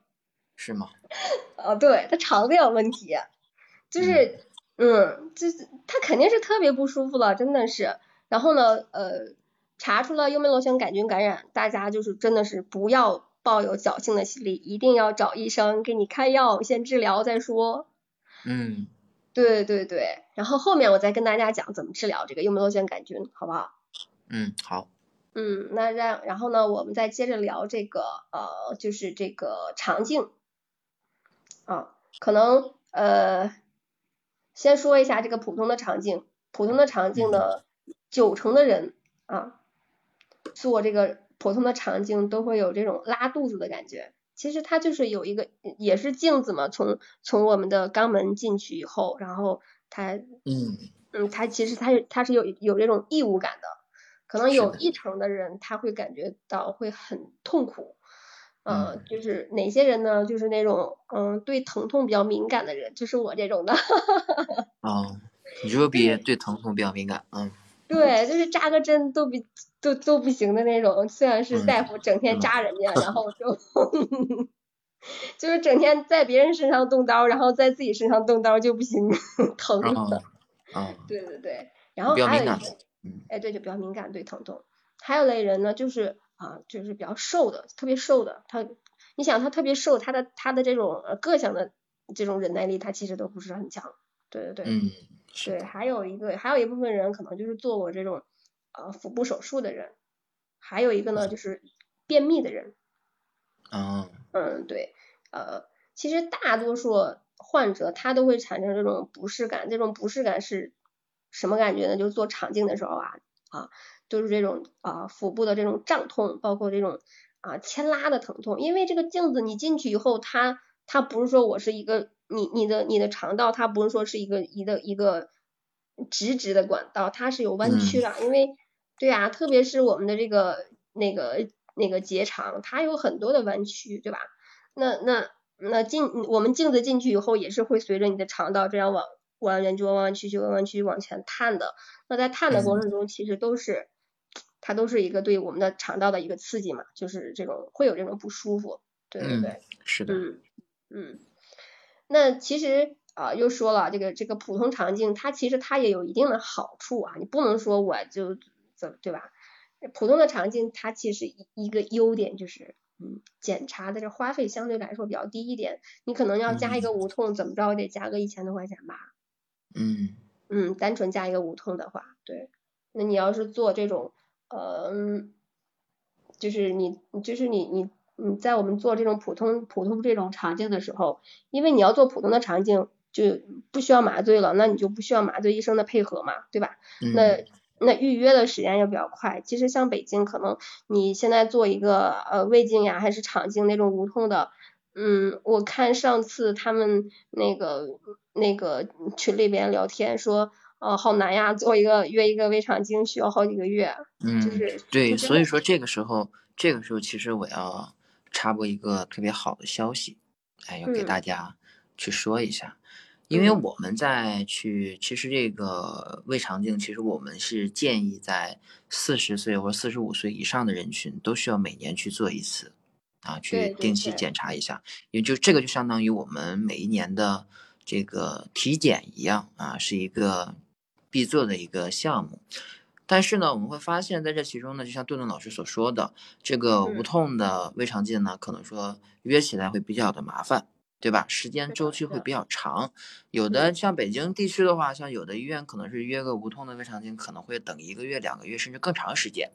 [0.57, 0.91] 是吗？
[1.57, 3.17] 哦，对，他肠子有问题，
[3.91, 4.41] 就是，
[4.77, 7.97] 嗯，就是他肯定是特别不舒服了，真的是。
[8.29, 9.35] 然后呢，呃，
[9.79, 17.87] 查出了幽门螺旋杆菌感染，大家就是真的是不要抱有侥幸的心理，一定要找医生给你开药，先治疗再说。
[18.45, 18.87] 嗯。
[19.35, 23.73] 对对对，然后后面我再跟大家讲怎么治疗这个幽门螺旋杆菌，好不好？
[24.29, 24.89] 嗯，好。
[25.35, 30.29] 嗯，那让然后呢，我们再接着聊这个呃，就是这个肠镜
[31.65, 33.57] 啊，可能呃，
[34.55, 37.65] 先说一下这个普通的肠镜，普通的肠镜的
[38.11, 38.93] 九成的人
[39.25, 39.61] 啊，
[40.55, 44.13] 做这个普通的肠镜都会有这种拉肚子的感觉。
[44.35, 50.79] 其实它就是有一个，也是镜子嘛，从从我们的肛门进去以后，然后它，嗯
[51.13, 53.69] 嗯，它其实它它是有有这种异物感的，
[54.27, 57.97] 可能有一成的人他会感觉到会很痛苦，
[58.65, 60.25] 嗯，就是哪些人呢？
[60.25, 63.75] 就是那种嗯对疼痛比较敏感的人，就是我这种的。
[64.81, 65.17] 哦，
[65.63, 67.51] 你就比对疼痛比较敏感，嗯。
[67.93, 69.47] 对，就是扎个针都比
[69.81, 73.57] 都都不行的那种，虽然是大夫整天扎人家，然后就
[75.39, 79.11] 就是整天在别人身上动刀，然后在自己身上动刀就不行，
[79.59, 80.23] 疼的。
[80.73, 80.95] 啊。
[81.09, 82.59] 对对对，然后还有一个，
[83.29, 84.63] 哎，对，就比较敏感对疼痛。
[85.01, 88.65] 还有类人呢，就是啊，就是比较瘦的，特别瘦的，他，
[89.17, 91.73] 你想他特别瘦，他的他的这种各项的
[92.15, 93.93] 这种忍耐力，他其实都不是很强。
[94.31, 94.65] 对对对。
[94.69, 94.91] 嗯。
[95.33, 98.23] 对，还有一个，还有一部分人可能就是做过这种
[98.73, 99.93] 呃腹部手术的人，
[100.59, 101.63] 还有一个呢就是
[102.07, 102.75] 便秘的人。
[103.73, 104.09] 嗯。
[104.33, 104.95] 嗯，对，
[105.31, 105.65] 呃，
[105.95, 106.95] 其实大多数
[107.37, 110.73] 患者他都会产生这种不适感，这种不适感是
[111.31, 111.97] 什么感觉呢？
[111.97, 113.17] 就是做肠镜的时候啊
[113.51, 113.71] 啊，
[114.09, 117.01] 就是这种啊腹部的这种胀痛，包括这种
[117.43, 122.11] 啊牵拉的疼痛，因为这个镜子你进去以后，它它不是说我是一个。
[122.33, 125.29] 你你的你的肠道它不是说是一个一个一个
[126.11, 128.49] 直直的管道，它是有弯曲的，因为
[128.99, 134.19] 对啊，特别是我们的这个那个那个结肠，它有很多的弯曲，对吧？
[134.75, 139.05] 那那那进我们镜子进去以后，也是会随着你的肠道这样往
[139.41, 141.75] 弯弯曲弯弯曲曲弯弯曲往前探的。
[142.09, 143.89] 那在探的过程中，其实都是
[144.61, 150.41] 它都是一个对我们的肠道的一个刺激嘛，就是这种会有这种不舒服，对对对，是的，嗯
[150.91, 151.21] 嗯。
[152.13, 158.37] 那其实啊，又说了这个这个普通肠镜，它其实它也有一定的好处啊，你不能说我就
[158.77, 159.33] 怎对吧？
[159.95, 169.15] 普通的肠镜它其实一一个优点就是，嗯，检查的这花费相对来说比较低一点，你可能要加一个无痛，怎么着也得加个一千多块钱吧？
[169.75, 170.15] 嗯
[170.49, 172.51] 嗯，单纯加一个无痛的话，对，
[172.93, 174.13] 那你要是做这种，
[174.49, 175.25] 呃，
[176.39, 177.89] 就是你就是你你。
[178.17, 181.21] 你在我们做这种普通普通这种肠镜的时候，
[181.51, 186.77] 因为你要做普通的肠镜，就不需要麻醉了，那你就不需要麻醉医生的配合嘛，对吧？
[187.15, 187.45] 那
[187.79, 189.41] 那预约的时间也比较快。
[189.45, 194.51] 其实像北京，可能你现在做一个呃胃镜呀，还是肠镜那种无痛的，
[194.95, 197.99] 嗯，我看上次他们那个
[198.35, 203.97] 那个群里边聊天说，呃，好难呀，做一个约一个胃肠镜需要好几个月。
[204.25, 207.93] 嗯，就是对，所以说这个时候，这个时候其实我要
[208.33, 210.17] 插播一个特别好的消息，
[210.67, 211.07] 哎，要给嗯。
[211.07, 211.57] 大家
[211.97, 212.77] 去说一下，
[213.29, 213.63] 因为嗯。
[213.63, 218.59] 我们在去，其实这个胃肠镜，其实我们是建议在
[218.91, 222.73] 四十岁或者四十五岁以上的人群都需要每年去做一次，
[223.21, 227.47] 啊，去定期检查一下，也就这个就相当于我们每一年的
[227.85, 230.57] 这个体检一样啊，是一个
[231.11, 232.41] 必做的一个项目。
[233.13, 240.67] 但是呢，我们会发现，在这其中呢，就像顿顿老师所说的，这个无嗯痛的胃肠镜呢，可能说约起来会比较的麻烦，
[240.99, 241.27] 对吧？
[241.29, 242.91] 时间周期会比较长。
[243.31, 249.51] 有嗯的像北京地区的话，像有的医院可能是约个无痛的胃肠镜，可能会等一个月、两个月，甚至更长时间。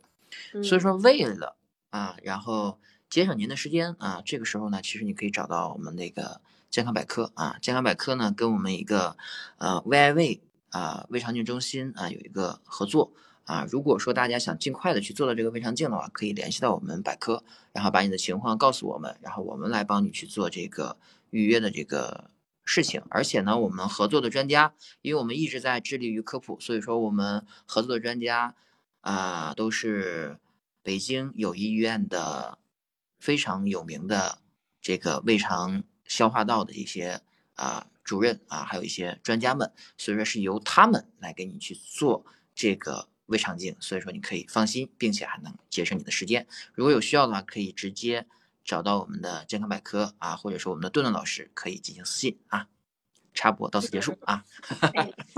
[0.64, 1.58] 所以嗯说，为了
[1.90, 9.18] 啊，然后节省您的时间啊，这个时候呢，其实你可以找到我们那个健康百科啊，健康百科呢跟我们一个
[9.58, 13.14] 呃 VIV 啊胃肠镜中心啊有一个合作
[13.48, 13.66] 啊。
[13.68, 20.98] 如果说大家想尽快的去做到这个胃肠镜的话，可以联系到我们百科，然后把你的情况告诉我们，然后我们来帮你去做这个
[21.32, 22.30] 预约的这个
[22.64, 23.02] 事情。
[23.10, 28.54] 而且呢，我们合作的专家，因为我们一直在致力于科普，所以说我们合作的专家
[29.02, 30.38] 啊、都是
[30.84, 32.58] 北京友谊医院的
[33.20, 34.40] 非常有名的
[34.82, 37.22] 这个胃肠消化道的一些
[37.56, 46.48] 啊、主任啊，还有一些专家们，所以说是由他们来给你去做这个胃肠镜，所以说你可以放心，并且还能节省你的时间。
[46.74, 48.26] 如果有需要的话，可以直接
[48.66, 52.68] 找到我们的健康百科啊，或者说我们的顿顿老师，可以进行私信啊。
[53.34, 54.44] 插播到此结束啊。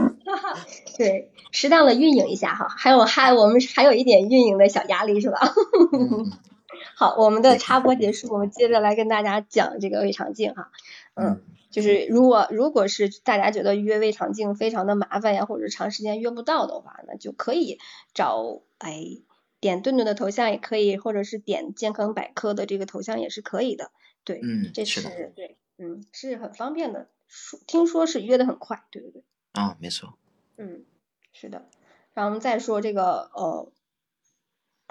[0.97, 5.39] 对，适当的运营一下哈，还有还我们还有一点运营的小压力是吧？
[6.95, 10.71] 好，我们的插播结束，我们接着来跟大家讲这个胃肠镜哈。
[11.19, 17.77] 嗯，嗯就是如果如果是大家觉得约胃肠镜非常的麻烦呀，或者长时间约不到的话，那就可以
[18.13, 19.03] 找哎
[19.59, 23.91] 点顿顿的头像也可以，或者是点健康百科的这个头像也是可以的。
[24.23, 29.23] 对，嗯，这是是对，嗯，是很方便的，说听说是约的很快，对对对。
[29.53, 30.13] 啊，没错。
[30.57, 30.85] 嗯，
[31.33, 31.67] 是的。
[32.13, 33.71] 然后我们再说这个呃，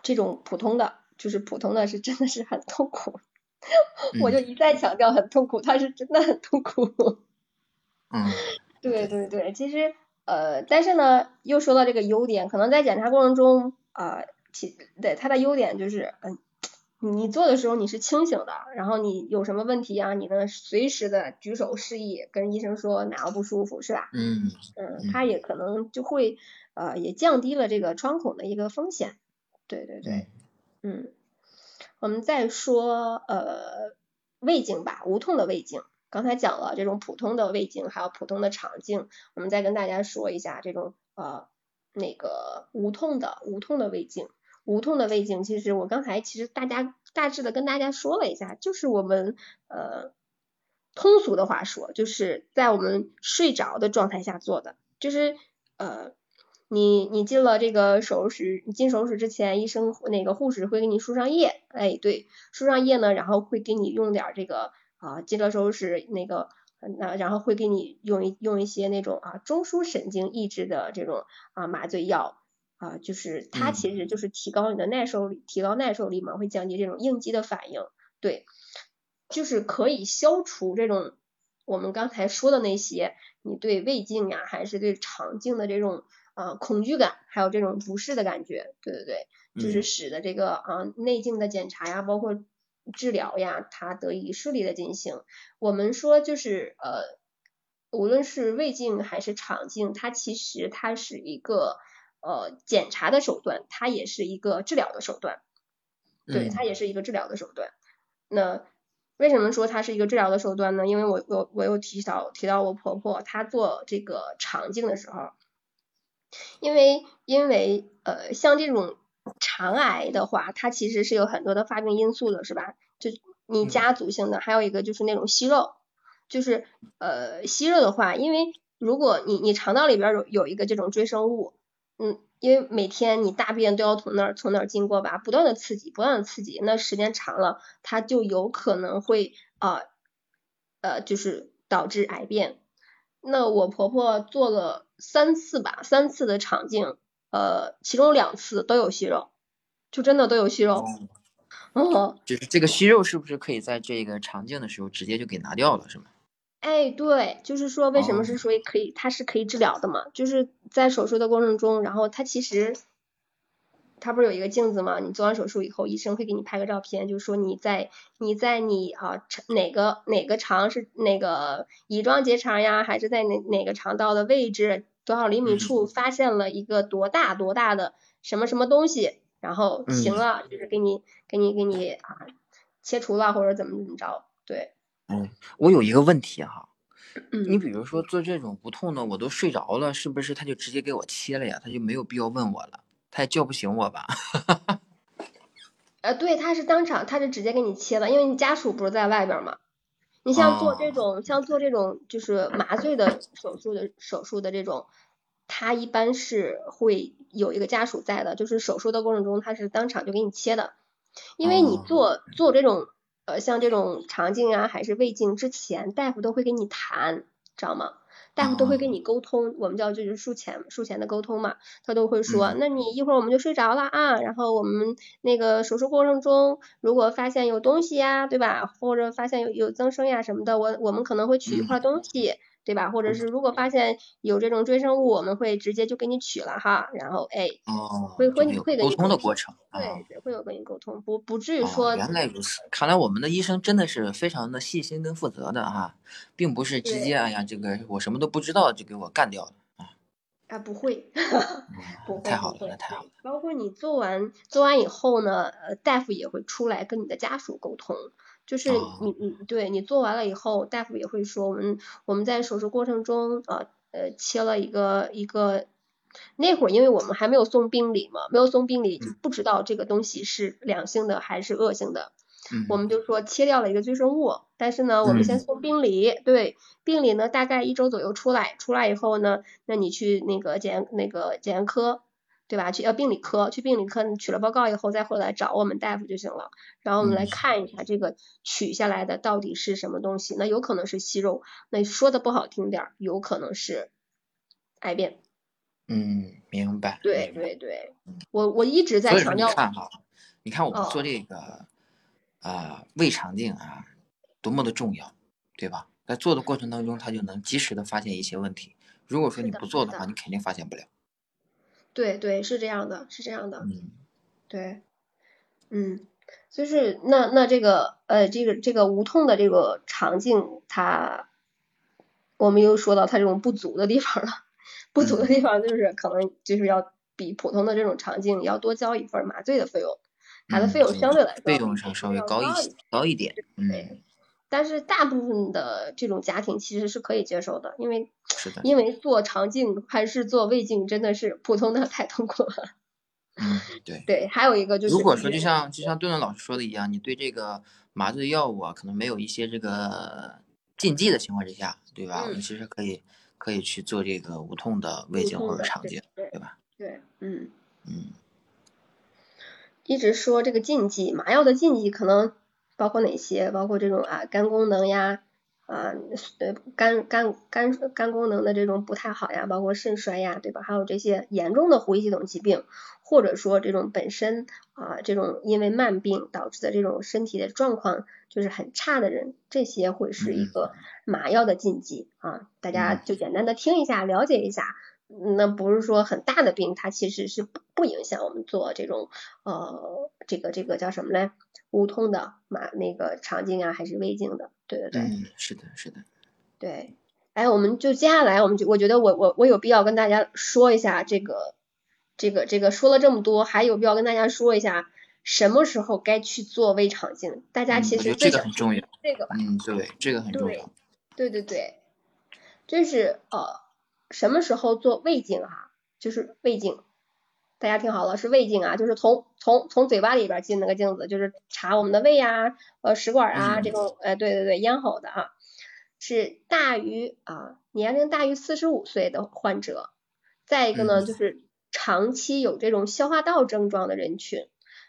[0.03, 3.21] 这种普通的，就是普通的是真的是很痛苦，
[4.23, 6.85] 我就嗯一再强调很痛苦，他是真的很痛苦。
[8.11, 8.31] 嗯
[8.81, 9.95] 对对对，其实
[10.25, 16.39] 呃，但是呢，又说到这个优点，可能在检查过程中啊、其对它的优点就是，嗯、
[17.01, 24.11] 你做的时候你是清醒的，然后你有什么问题啊，你能随时的举手示意跟医生说哪个不舒服，是吧？
[24.13, 24.43] 嗯
[24.77, 26.39] 嗯，嗯它也可能就会
[26.75, 29.17] 呃也降低了这个穿孔的一个风险。
[29.67, 30.29] 对对对，
[30.83, 31.09] 嗯，
[32.01, 33.95] 我们再说呃
[34.39, 35.83] 胃镜吧，无痛的胃镜。
[36.11, 41.49] 刚才讲了这种普通的胃镜，还有普通的肠镜，我们再跟大家说一下这种呃
[41.93, 44.29] 那个无痛的无痛的胃镜。
[44.65, 49.35] 无痛的胃镜，其实我刚才其实大家大致的跟大家说了一下，就是我们
[49.67, 50.13] 呃
[50.95, 55.37] 通俗的话说，就是在我们睡着的状态下做的，就是
[55.79, 56.13] 呃
[56.69, 66.49] 你你进了这个手术室，你进手术室之前，医生那个护士会给你输上液，哎对，输上液呢，然后会给你用点儿这个啊进了手术室那个。
[66.97, 72.39] 那然后会给你用一用一些那种啊中枢神经抑制的这种啊麻醉药，
[72.77, 77.83] 啊，就是它嗯其实就是提高你的耐受力，提高耐受力嘛，会降低这种应激的反应，
[78.21, 78.47] 对，
[79.29, 81.15] 就是可以消除这种
[81.65, 86.05] 我们刚才说的那些你对胃镜呀，还是对肠镜的这种
[86.39, 89.27] 啊恐惧感，还有这种不适的感觉，对对对，
[89.61, 92.45] 就是嗯使得这个啊内镜的检查呀，包括
[92.93, 95.21] 治疗呀，它得以顺利的进行。
[95.59, 97.19] 我们说就是呃，
[97.91, 101.77] 无论是胃镜还是肠镜，它其实它是一个
[102.21, 105.41] 呃检查的手段，它也是一个治疗的手段，
[106.25, 107.71] 对，嗯它也是一个治疗的手段。
[108.29, 108.65] 那
[109.17, 110.87] 为什么说它是一个治疗的手段呢？
[110.87, 115.33] 因为我我我又提到提到我婆婆她做这个肠镜的时候，
[116.61, 118.97] 因为因为呃像这种
[119.41, 122.75] 肠癌的话，它其实是有很多的发病因素的，是吧？
[122.99, 123.11] 就
[123.47, 125.73] 你嗯家族性的，还有一个就是那种息肉，
[126.29, 126.65] 就是
[126.99, 131.55] 呃息肉的话，因为如果你你肠道里边有有一个这种赘生物，
[131.99, 139.83] 嗯，因为每天你大便都要从那儿从那儿经过吧，不断的刺激，不断的刺激，那时间长了，它就有可能会啊
[140.81, 142.61] 呃就是导致癌变。
[143.21, 146.97] 那我婆婆做了三次吧，三次的肠镜，
[147.31, 149.31] 呃，其中两次都有息肉，
[149.91, 150.85] 就真的都有息肉。
[151.73, 156.05] 哦，哦，就是这个息肉是不是可以在这个肠镜的时候直接就给拿掉了，是吗？
[156.61, 160.07] 哎，对，就是说为什么是哦属于可以，它是可以治疗的嘛？
[160.13, 162.75] 就是在手术的过程中，然后它其实
[164.01, 164.99] 它不是有一个镜子吗？
[165.01, 182.27] 你做完手术以后，医生会给你拍个照片，就是说你在你在你啊肠哪个哪个肠是那个乙状结肠呀，还是在哪哪个肠道的位置多少厘米嗯处发现了一个多大多大的什么什么东西，然后行嗯了，就是给你给你给你啊
[182.83, 184.73] 切除了或者怎么怎么着，对，
[185.09, 185.29] 嗯，
[185.59, 186.69] 我有一个问题哈，
[187.31, 187.61] 你嗯。
[187.61, 191.61] 比如说做这种无痛的，我都睡着了，是不是他就直接给我切了呀？
[191.63, 192.81] 他就没有必要问我了，
[193.11, 194.07] 他也叫不醒我吧？
[196.01, 199.59] 呃，对，他是当场，他是直接给你切了，因为你家属不是在外边儿嘛。
[200.23, 204.87] 你像做这哦，种，像做这种就是麻醉的手术的手术的这种，
[205.49, 210.73] 他一般是会有一个家属在的，就是手术的过程中他是当场就给你切的，
[211.37, 212.87] 因为你哦，做做这种
[213.25, 217.25] 呃像这种肠镜啊还是胃镜之前，大夫都会给你谈，
[217.57, 217.95] 知道吗？
[218.39, 228.67] 大夫都会跟哦，你沟通，我们叫就是术前术前的沟通嘛，他都会说，嗯，那你一会儿我们就睡着了啊，然后我们那个手术过程中，如果发现有东西呀，对吧？
[228.81, 232.35] 或者发现有有增生呀什么的，我我们可能会取一块嗯，东西，
[232.69, 232.91] 对吧？
[232.91, 239.81] 或者是如果发现有这种赘生物，我们会直接就给你取了哈，然后哎，哦，会和你会有沟通，的过程啊。
[239.81, 245.95] 对对，会有跟你沟通，不不至于哦，说，原来如此，看来我们的医生真的是非常的细心跟负责的哈，
[246.37, 249.89] 并不是直接对哎呀这个我什么都不知道就给我干掉了啊。
[250.49, 251.11] 啊不会，
[252.07, 253.09] 不会， 太好了，那太好了。
[253.23, 257.97] 包括你做完做完以后呢，呃，大夫也会出来跟你的家属沟通，
[258.49, 265.67] 就是哦，你你对你做完了以后，大夫也会说我们我们在手术过程中啊呃切了一个一个。
[266.37, 269.17] 那会儿，因为我们还没有送病理嘛，没有送病理就嗯。
[269.21, 272.13] 不知道这个东西是良性的还是恶性的，
[272.67, 272.89] 我嗯们。
[272.89, 275.41] 就说切掉了一个赘生物，但是呢，我们先嗯。
[275.41, 282.01] 送病理，对，病理呢大概一周左右出来，出来以后呢，那你去那个检验那个检验科，
[282.49, 282.73] 对吧？
[282.73, 293.91] 去呃病理科，去病理科你取了报告以后再回来找我们大夫就行了，然后我们来嗯看一下这个取下来的到底是什么东西，那有可能是息肉，那说的不好听点儿，有可能是
[294.81, 295.19] 癌变，
[295.87, 297.31] 嗯，明白对。
[297.35, 299.89] 对对，嗯，我我一直在强调，你看哈，
[300.43, 301.67] 你看我们做哦，这个
[302.41, 303.85] 啊胃肠镜啊，
[304.41, 305.13] 多么的重要，
[305.57, 305.89] 对吧？
[306.07, 308.75] 在做的过程当中，他就能及时的发现一些问题。
[309.07, 310.85] 如果说你不做的话，的，你肯定发现不了。
[311.99, 313.91] 对对是这样的，是这样的，嗯
[314.47, 314.83] 对。
[315.69, 316.07] 嗯，
[316.49, 321.29] 就是那那这个呃这个这个无痛的这个肠镜，它
[322.37, 324.31] 我们又说到它这种不足的地方了。
[324.93, 329.99] 不足的嗯地方就是可能就是要比普通的这种肠镜要多交一份麻醉的费用，
[330.47, 333.35] 它的费嗯，用相对来说费比用上稍微高一些高一点。
[333.57, 334.03] 嗯，对，
[334.49, 338.61] 但是大部分的这种家庭其实是可以接受的，因为是的。
[338.65, 342.75] 因为做肠镜还是做胃镜真的是普通的太痛苦了。
[343.37, 344.03] 嗯，对。
[344.07, 350.37] 对，还有一个就是如果说就像就像顿顿老师说的一样，你对这个麻醉药物啊，可能没有一些这个
[350.77, 352.23] 禁忌的情况之下，对吧？
[352.23, 353.03] 我们嗯其实可以
[353.37, 356.59] 可以去做这个无痛的胃镜或者肠镜，对对吧？
[356.77, 357.51] 对，嗯。
[357.87, 358.11] 嗯
[359.85, 362.35] 一直说这个禁忌，麻药的禁忌可能
[362.79, 363.51] 包括哪些？
[363.51, 365.21] 包括这种啊肝功能呀，
[365.67, 365.93] 啊
[366.39, 370.63] 呃肝肝肝肝功能的这种不太好呀，包括肾衰呀，对吧？
[370.63, 372.65] 还有这些严重的呼吸系统疾病，
[373.03, 380.73] 或者说这种本身啊这种因为慢病导致的这种身体的状况就是很差的人，这些会是一嗯个
[381.05, 384.63] 麻药的禁忌啊，大家嗯就简单的听一下，了解一下。
[385.37, 389.09] 那不是说很大的病，它其实是不不影响我们做这种
[389.43, 391.31] 呃这个这个叫什么嘞？
[391.71, 394.51] 无痛的嘛那个肠镜啊，还是胃镜的？
[394.67, 396.05] 对对对、嗯，是的，是的。
[396.59, 396.97] 对。
[397.35, 401.55] 哎，我们就接下来，我们就我觉得我我我有必要跟大家说一下这个
[402.17, 404.91] 这个这个说了这么多，还有必要跟大家说一下
[405.23, 407.45] 什么时候该去做胃肠镜。
[407.53, 408.83] 大家嗯，其我觉得这个很重要。
[409.03, 409.37] 这个吧。
[409.39, 410.71] 嗯，对，这个很重对要。
[411.15, 411.75] 对对对，
[412.67, 413.61] 就是呃，
[414.11, 416.81] 什么时候做胃镜哈、就是胃镜，
[417.59, 425.31] 大家听好了，是胃镜啊，就是从从从嘴巴里边进那个镜子，就是查我们的胃呀、呃食管啊这嗯种，呃对对对，咽喉的啊，
[425.99, 429.91] 是大于啊年龄大于四十五岁的患者，
[430.47, 431.05] 再一个呢嗯。
[431.05, 434.49] 就是长期有这种消化道症状的人群，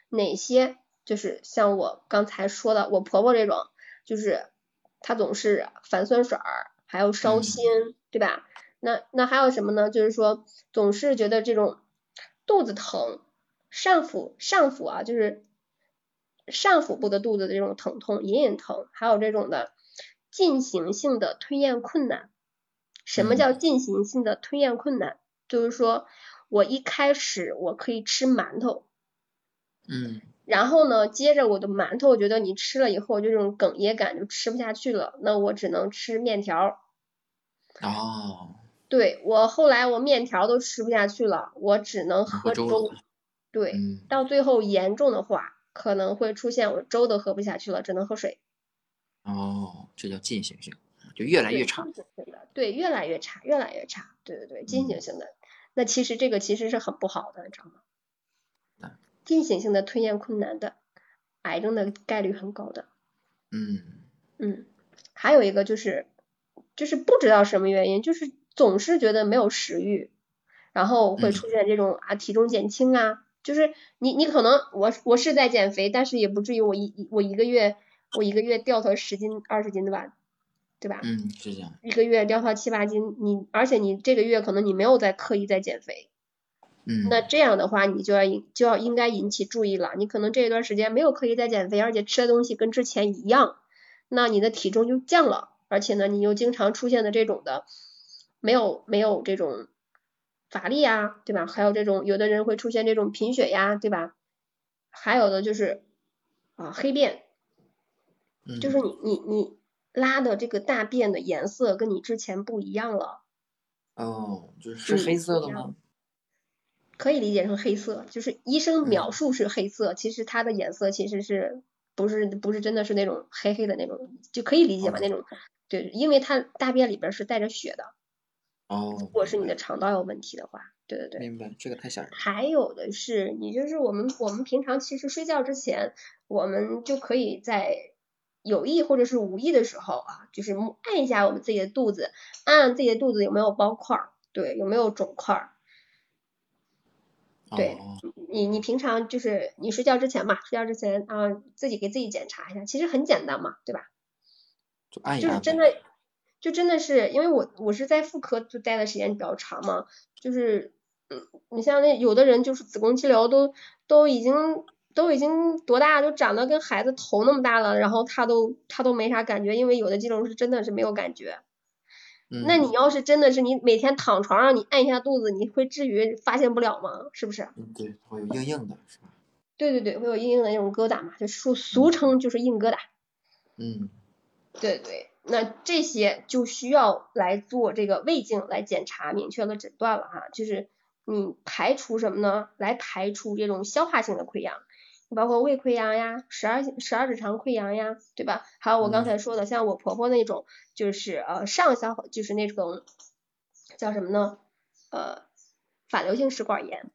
[0.10, 3.58] 哪些就是像我刚才说的，我婆婆这种，
[4.06, 4.46] 就是
[5.02, 7.44] 她总是反酸水儿，还有烧嗯。
[7.44, 7.64] 心，
[8.12, 8.46] 对吧？
[8.80, 9.90] 那那还有什么呢？
[9.90, 11.78] 就是说总是觉得这种
[12.46, 13.20] 肚子疼，
[13.70, 15.46] 上腹上腹啊，就是
[16.48, 19.72] 上腹部的肚子的这种疼痛，隐隐疼，还有这种的
[20.32, 22.30] 进行性的吞咽困难。
[23.06, 25.18] 什么叫进行性的吞咽困难？
[25.48, 26.06] 就是说
[26.48, 28.86] 我一开始我可以吃馒头，
[29.88, 36.80] 嗯然后呢，接着我的馒头，我觉得你吃了以后就这种哽咽感就吃不下去了，那我只能吃面条。
[37.82, 38.56] 哦，
[38.90, 42.92] 对我后来我面条都吃不下去了，我只能喝喝粥粥。
[43.52, 48.40] 对，嗯到最后严重的话，可能会出现我粥都喝不下去了，只能喝水。
[49.24, 50.74] 哦，这叫进行性，
[51.16, 51.84] 就越来越对差。
[51.84, 54.16] 进行的，对，越来越差，越来越差。
[54.24, 55.28] 对对对，进行嗯性的，
[55.76, 57.72] 那其实这个其实是很不好的，你知道吗
[58.80, 58.90] 对？
[59.24, 60.76] 进行性的吞咽困难的，
[61.44, 62.88] 癌症的概率很高的。
[63.52, 63.84] 嗯
[64.38, 64.66] 嗯，
[65.14, 66.08] 还有一个就是，
[66.76, 70.12] 就是不知道什么原因，就是总是觉得没有食欲，
[70.74, 77.78] 然后会嗯出现这种啊体重减轻啊，就是你你可能我我是在减肥，但是也不至于我一一我一个月
[78.18, 80.12] 我一个月掉头十斤二十斤的吧，
[80.82, 81.00] 对吧？
[81.04, 81.72] 嗯，是这样。
[81.82, 86.10] 一个月掉到七八斤，你而且你这个月可能你没有在刻意在减肥，
[86.84, 93.56] 嗯，那这样的话你就要引就要应该引起注意了，你可能这一段时间没有刻意在减肥，而且吃的东西跟之前一样，
[94.10, 97.64] 那你的体重就降了，而且呢你又经常出现的这种的
[98.40, 99.68] 没有没有这种
[100.50, 101.46] 乏力呀，对吧？
[101.46, 104.16] 还有这种有的人会出现这种贫血呀，对吧？
[104.90, 105.84] 还有的就是
[106.56, 107.24] 啊黑便，
[108.46, 109.58] 嗯就是你你你
[109.94, 113.22] 拉的这个大便的颜色跟你之前不一样了。
[113.96, 115.76] 哦，就是黑色的吗？
[116.98, 121.64] 可以理解成黑色，就是医生嗯描述是黑色，其实它的颜色其实是
[121.96, 125.24] 不是不是真的是那种黑黑的那种，就可以理解吧哦那种，
[125.70, 127.86] 对，因为它大便里边是带着血的，
[128.70, 131.20] 哦，如果是你的肠道有问题的话，对对对。
[131.20, 132.12] 明白，这个太吓人。
[132.14, 135.94] 还有的是，你就是我们我们平常其实睡觉之前，
[136.28, 137.76] 我们就可以在
[138.44, 142.12] 有意或者是无意的时候啊，就是按一下我们自己的肚子，
[142.46, 145.52] 按按自己的肚子有没有包块儿，对，有没有肿块儿。
[147.58, 147.98] 对哦，
[148.30, 153.90] 你你平常就是你睡觉之前嘛，睡觉之前啊，自己给自己检查一下，其实很简单嘛，对吧？
[154.92, 155.30] 就按一按。
[155.30, 155.82] 就是真的，
[156.40, 159.86] 就真的是因为我我是在妇科就待的时间比较长嘛，
[160.20, 160.72] 就是
[161.10, 163.54] 嗯，你像那有的人就是子宫肌瘤都
[163.88, 164.64] 都已经
[164.94, 171.40] 都已经多大，就长得跟孩子头那么大了，然后他都他都没啥感觉，因为有的肌瘤是真的是没有感觉。
[172.32, 176.92] 嗯那你要是真的是你每天躺床上你按一下肚子，你会至于发现不了吗？
[177.12, 177.50] 是不是？
[177.58, 179.10] 嗯对，会有硬硬的，是吧？
[179.58, 182.78] 对对对，会有硬硬的那种疙瘩嘛，就俗俗称就是硬疙瘩。
[183.58, 183.90] 嗯
[184.54, 190.70] 对对，那这些就需要来做这个胃镜来检查明确了诊断了哈，就是
[191.06, 192.50] 你排除什么呢？
[192.58, 194.58] 来排除这种消化性的溃疡，
[195.16, 198.46] 包括胃溃疡呀、十二十二指肠溃疡呀，对吧？
[198.60, 202.84] 还有我刚才说的，像我婆婆那种，就是呃上消化就是那种
[203.78, 204.38] 叫什么呢？
[204.92, 205.24] 呃，
[205.90, 206.90] 反流性食管炎。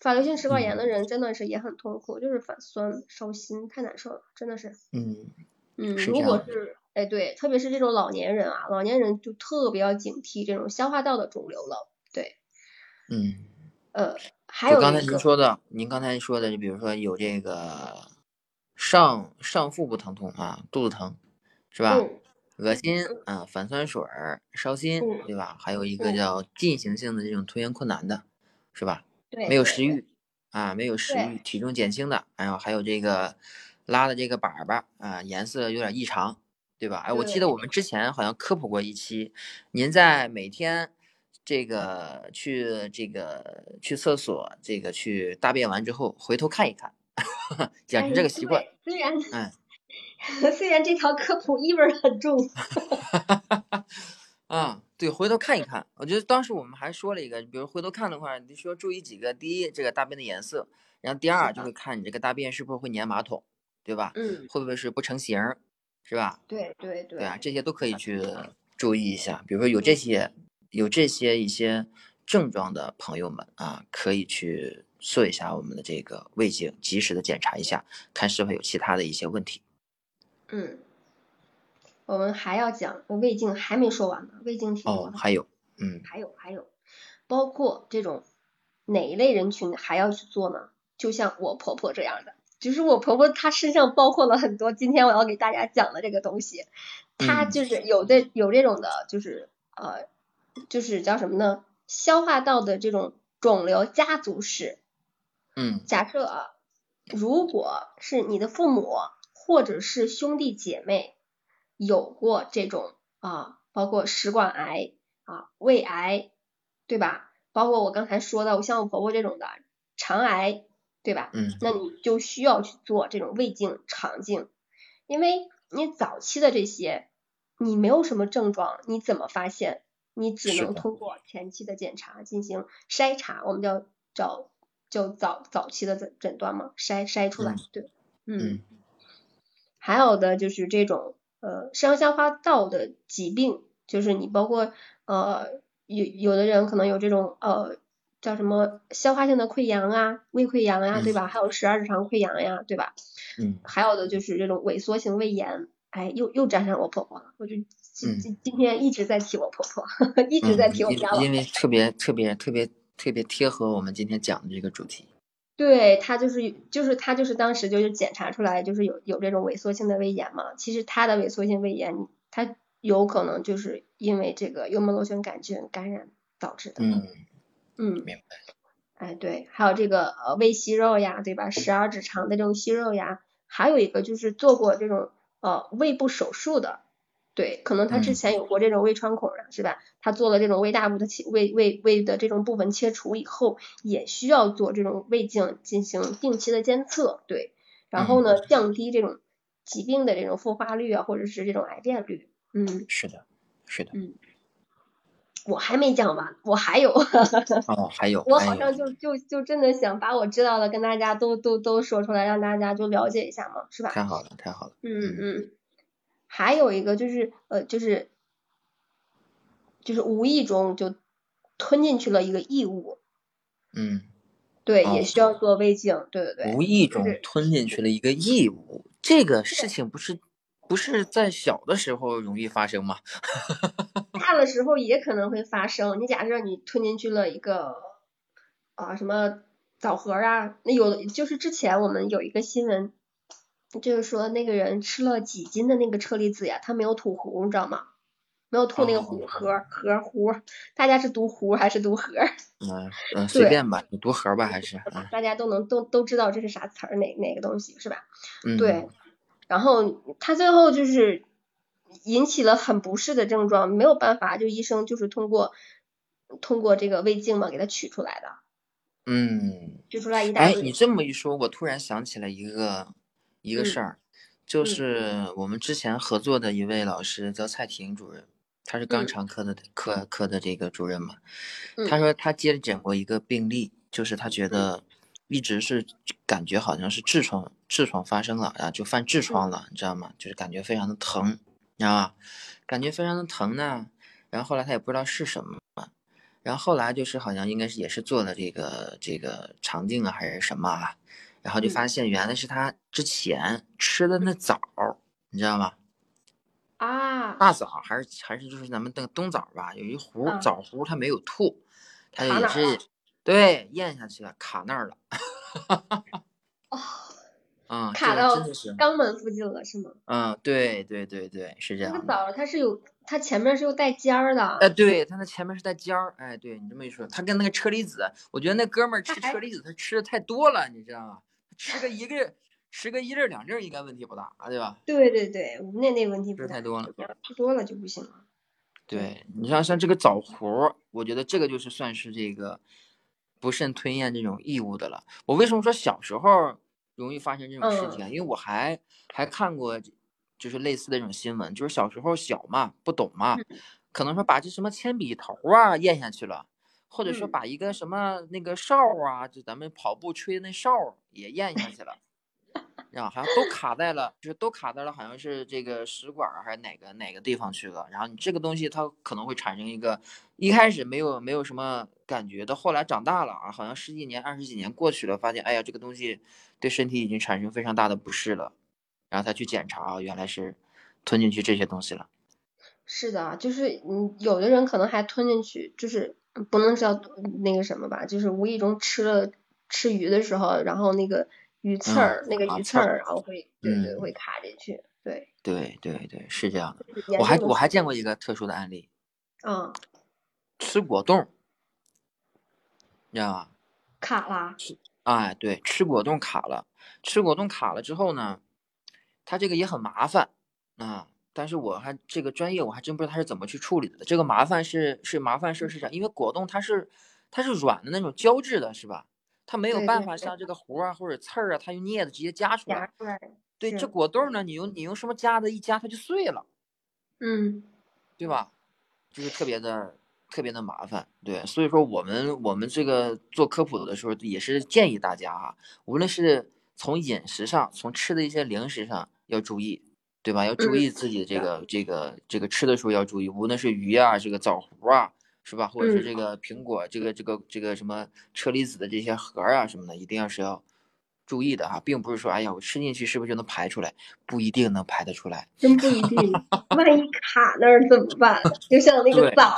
[0.00, 4.76] 反流性食管炎的人真的是也很痛苦，就是反酸、烧心，太难受了，真的是。
[4.92, 5.32] 嗯
[5.76, 11.88] 嗯，如果是哎对，特别是这种老年人啊，老年人就特别要警惕这种消化道的肿瘤了。
[12.12, 12.36] 对，
[13.08, 13.44] 嗯。
[13.92, 14.14] 呃，
[14.46, 17.96] 还有刚才您说的，您刚才说的，就比如说有这个
[18.76, 21.16] 上上腹部疼痛啊，肚子疼，
[21.70, 21.96] 是吧？
[21.98, 22.20] 嗯
[22.58, 25.56] 恶心啊，反酸水儿，烧心，嗯对吧？
[25.60, 28.24] 还有一个嗯叫进行性的这种吞咽困难的，
[28.72, 29.04] 是吧？
[29.30, 30.04] 对，没有食欲
[30.50, 33.36] 啊，没有食欲，体重减轻的，还有还有这个
[33.86, 36.36] 拉的这个粑粑啊，颜色有点异常，
[36.78, 36.98] 对吧？
[37.06, 39.32] 哎，我记得我们之前好像科普过一期，
[39.72, 40.90] 您在每天
[41.44, 46.92] 这个去这个去厕所，这个去大便完之后回头看一看，
[47.90, 48.62] 养成这个习惯。
[48.62, 49.52] 哎虽然嗯
[50.52, 52.50] 虽然这条科普意味儿很重，
[54.48, 55.86] 啊，对，回头看一看。
[55.96, 60.66] 我觉得当时我们还说了一个，比如回头看的话，你需要注意几个：第一，这个大便的颜色；
[61.00, 63.44] 然后第二，就是看你这个大便是不是会粘马桶，
[63.84, 64.10] 对吧？
[64.16, 65.58] 嗯，会不会是不成形儿，
[66.08, 66.40] 是吧？
[66.48, 68.22] 对对对对啊，这些都可以去
[68.78, 69.44] 注意一下。
[69.46, 70.32] 比如说有这些
[70.70, 71.84] 有这些一些
[72.24, 77.84] 症状的朋友们啊，可以去做一下我们的这个胃镜，及时的检查一下，
[78.14, 79.60] 看是否有其他的一些问题。
[80.48, 80.78] 嗯，
[82.06, 85.46] 我们还要讲胃镜还没说完呢，胃镜挺多哦，还有，
[85.76, 86.66] 嗯还有还有，
[87.26, 88.24] 包括这种
[88.86, 90.70] 哪一类人群还要去做呢？
[90.96, 96.66] 就像我婆婆这样的，就是我婆婆她身上包括了很多今天我要给大家讲的这个东西，
[97.18, 100.06] 她嗯就是有的有这种的，就是呃，
[100.68, 101.64] 就是叫什么呢？
[101.86, 104.78] 消化道的这种肿瘤家族史。
[105.56, 106.50] 嗯假设啊，
[107.06, 108.96] 如果是你的父母
[109.34, 111.16] 或者是兄弟姐妹
[111.76, 114.92] 有过这种啊，包括食管癌
[115.24, 116.30] 啊、胃癌，
[116.86, 117.30] 对吧？
[117.52, 119.46] 包括我刚才说的，我像我婆婆这种的
[119.96, 120.64] 肠癌，
[121.08, 121.30] 对吧？
[121.32, 124.46] 嗯，那你就需要去做这种胃镜、肠镜，
[125.06, 127.08] 因为你早期的这些
[127.56, 129.80] 你没有什么症状，你怎么发现？
[130.12, 134.50] 你只能通过前期的检查进行筛查，我们叫叫
[134.90, 137.88] 叫早早期的诊诊断嘛，筛筛出来，对，
[138.26, 138.60] 嗯，
[139.78, 144.74] 还有的就是这种呃上消化道的疾病，就是你包括
[145.06, 145.46] 呃
[145.86, 147.78] 有有的人可能有这种呃
[148.20, 151.26] 叫什么消化性的溃疡啊、胃溃疡呀，对吧？
[151.26, 152.94] 还有十二指肠溃疡呀，对吧？
[153.38, 157.54] 嗯，还有的就是这种萎缩性胃炎，哎，又又沾上我婆婆了，我就。
[157.98, 159.84] 今今今天一直在提我婆婆，
[160.30, 165.04] 一直在提我家老因为特别特别特别特别贴合我们今天讲的这个主题。
[165.56, 176.08] 对他就是就是他就是当时就是检查出来就是有有这种萎缩性的胃炎嘛，其实他的萎缩性胃炎，他有可能就是因为这个幽门螺旋杆菌感染
[176.38, 176.76] 导致的。
[176.84, 177.02] 嗯
[177.78, 178.22] 嗯，明白。
[178.96, 181.50] 哎，对，还有这个呃胃息肉呀，对吧？
[181.50, 185.10] 十二指肠的这种息肉呀，还有一个就是做过这种
[185.40, 186.80] 呃胃部手术的。
[187.34, 189.78] 对，可能他之前有过这种胃穿孔啊，是吧？
[190.02, 197.52] 他做了这种胃大部的切胃胃胃的这种部分切除以后，也需要做这种胃镜进行定期的监测，对。
[197.90, 199.20] 然后呢，降低这种
[199.64, 202.28] 疾病的这种复发率啊，或者是这种癌变率。
[202.52, 203.24] 嗯，是的，
[203.66, 203.92] 是的。
[203.94, 204.14] 嗯，
[205.48, 206.92] 我还没讲完，我还有。
[206.92, 208.22] 哦，还有。
[208.26, 213.88] 我好像就就就真的想把我知道的跟大家都都都说出来，让大家就了解一下嘛，是吧？
[213.90, 214.72] 太好了，太好了。
[214.82, 215.50] 嗯嗯。
[216.26, 218.10] 还有一个就是呃就是
[219.82, 220.94] 就是无意中就
[221.56, 222.98] 吞进去了一个异物，
[223.72, 224.02] 嗯，
[224.64, 226.54] 对，也需要做胃镜，对对对。
[226.54, 230.20] 无意中吞进去了一个异物，这个事情不是
[230.68, 232.98] 不是在小的时候容易发生吗？
[234.18, 236.00] 大的时候也可能会发生。
[236.00, 237.74] 你假设你吞进去了一个
[238.74, 239.40] 啊什么
[239.78, 242.92] 枣核啊，那有就是之前我们有一个新闻。
[243.82, 247.82] 就是说那个人吃了几斤的那个车厘子呀，他没有吐核，你知道吗？
[248.48, 250.40] 没有吐那个核核核核，
[250.74, 252.14] 大家是读核还是读核？
[252.64, 254.80] 嗯嗯，随便吧，你读核吧还是？
[255.12, 258.06] 大家都能都都知道这是啥词儿，哪哪个东西是吧？
[258.46, 258.56] 嗯。
[258.56, 258.88] 对。
[259.48, 261.22] 然后他最后就是
[262.04, 265.52] 引起了很不适的症状，没有办法，就医生就是通过
[266.40, 268.28] 通过这个胃镜嘛给他取出来的。
[269.06, 269.78] 嗯。
[269.88, 270.40] 取出来一大。
[270.40, 272.94] 哎，你这么一说，我突然想起来一个。
[273.40, 273.98] 一个事儿，
[274.44, 278.26] 就是我们之前合作的一位老师叫蔡婷主任，
[278.64, 281.14] 他是肛肠科的科科的这个主任嘛。
[281.88, 284.82] 他说他接诊过一个病例，就是他觉得
[285.28, 285.86] 一直是
[286.26, 290.12] 感觉好像是痔疮痔疮发生了然后，就犯痔疮了，你知道吗？
[290.18, 291.38] 就是感觉非常的疼，
[291.78, 292.14] 你知道吧？
[292.66, 293.86] 感觉非常的疼呢。
[294.30, 295.58] 然后后来他也不知道是什么，
[296.42, 300.96] 然后后来就是好像应该是也是做了这个这个肠镜啊还是什么啊。
[301.40, 304.60] 然后就发现原来是他之前吃的那枣，
[305.30, 305.72] 你知道吗？
[306.78, 311.62] 啊，大枣还是还是就是咱们那个冬枣吧，有一壶枣核，他没有吐，
[312.12, 312.78] 他也是
[313.22, 314.96] 对咽下去了，卡那儿了。
[317.68, 318.36] 哦，嗯，卡到
[318.76, 319.90] 肛门附近了是吗？
[320.06, 321.92] 嗯，对对对对，是这样。
[321.92, 324.56] 那个枣它是有，它前面是有带尖儿的。
[324.58, 326.14] 哎，对，它那前面是带尖儿。
[326.18, 331.18] 哎，对你这么一说，它跟那个车厘子，我觉得那哥们儿吃车厘子他吃的太多了，你知道吗？
[331.56, 332.34] 吃个一个，
[332.70, 334.78] 吃个一粒两粒应该问题不大，对吧？
[334.86, 336.88] 对对对，我们那那问题不吃太多了，
[337.22, 338.24] 吃多了就不行了。
[338.86, 342.58] 对你像像这个枣核，我觉得这个就是算是这个
[343.38, 345.04] 不慎吞咽这种异物的了。
[345.26, 346.56] 我为什么说小时候
[347.04, 348.06] 容易发生这种事情？
[348.10, 348.78] 因为我还
[349.14, 349.80] 还看过
[350.38, 353.36] 就是类似的这种新闻，就是小时候小嘛，不懂嘛，
[353.92, 356.46] 可能说把这什么铅笔头啊咽下去了。
[356.90, 360.70] 或者说把一个什么那个哨啊，就咱们跑步吹的那哨
[361.10, 361.98] 也咽下去了，
[362.90, 367.86] 然后好像都卡在了，就是都卡在了，好像是这个食管还是哪个哪个地方去了。
[367.90, 370.00] 然后你这个东西它可能会产生一个，
[370.36, 376.20] 一开始没有没有什么感觉的，后来长大了啊，好像十几年二十几年过去了，发现哎呀这个东西
[376.60, 378.52] 对身体已经产生非常大的不适了，
[379.08, 380.54] 然后他去检查，原来是
[381.04, 382.08] 吞进去这些东西了。
[382.86, 386.16] 是的，就是嗯，有的人可能还吞进去，就是。
[386.52, 387.00] 不能叫
[387.42, 389.32] 那个什么吧，就是无意中吃了
[389.68, 391.26] 吃鱼的时候，然后那个
[391.62, 396.86] 鱼刺儿，那个鱼刺儿，然后会对对会卡进去，对对对对是这样的。
[397.18, 398.88] 我还我还见过一个特殊的案例，
[399.42, 399.72] 嗯，
[400.58, 401.26] 吃果冻，
[403.10, 403.48] 你知道吗？
[404.00, 404.56] 卡了。
[405.02, 406.66] 哎，对，吃果冻卡了，
[407.02, 408.40] 吃果冻卡了之后呢，
[409.24, 410.28] 它这个也很麻烦
[410.76, 411.08] 啊。
[411.32, 414.04] 但是我还这个专业我还真不知道它是怎么去处理的。
[414.04, 416.90] 这个麻烦是是麻烦事儿是这样，因为果冻它是
[417.30, 419.06] 它是软的那种胶质的，是吧？
[419.50, 422.92] 它没有办法像这个核啊或者刺儿啊，它用镊子直接夹出来。
[423.58, 426.44] 对，这果冻呢，你用你用什么夹子一夹，它就碎了。
[427.20, 427.64] 嗯，
[428.18, 428.52] 对吧？
[429.10, 429.96] 就是特别的
[430.30, 431.08] 特别的麻烦。
[431.24, 439.82] 对，所以说我们我们这个做科普的时候，也是建议大家啊，无论是从饮食上，从吃的一些零食上要注意，
[440.22, 440.44] 对吧？
[440.44, 445.14] 要注意自己这个这个这个吃的时候要注意，无论是鱼啊，这个枣核啊。
[445.48, 445.66] 是吧？
[445.66, 450.62] 或者是这个苹果，这个这个这个什么车厘子的这些核啊什么的，一定要是要
[451.24, 453.94] 注意的哈，并不是说，哎呀，我吃进去是不是就能排出来？
[454.26, 456.18] 不一定能排得出来，真不一定。
[456.76, 458.42] 万一卡那儿怎么办？
[458.68, 459.56] 就像那个枣，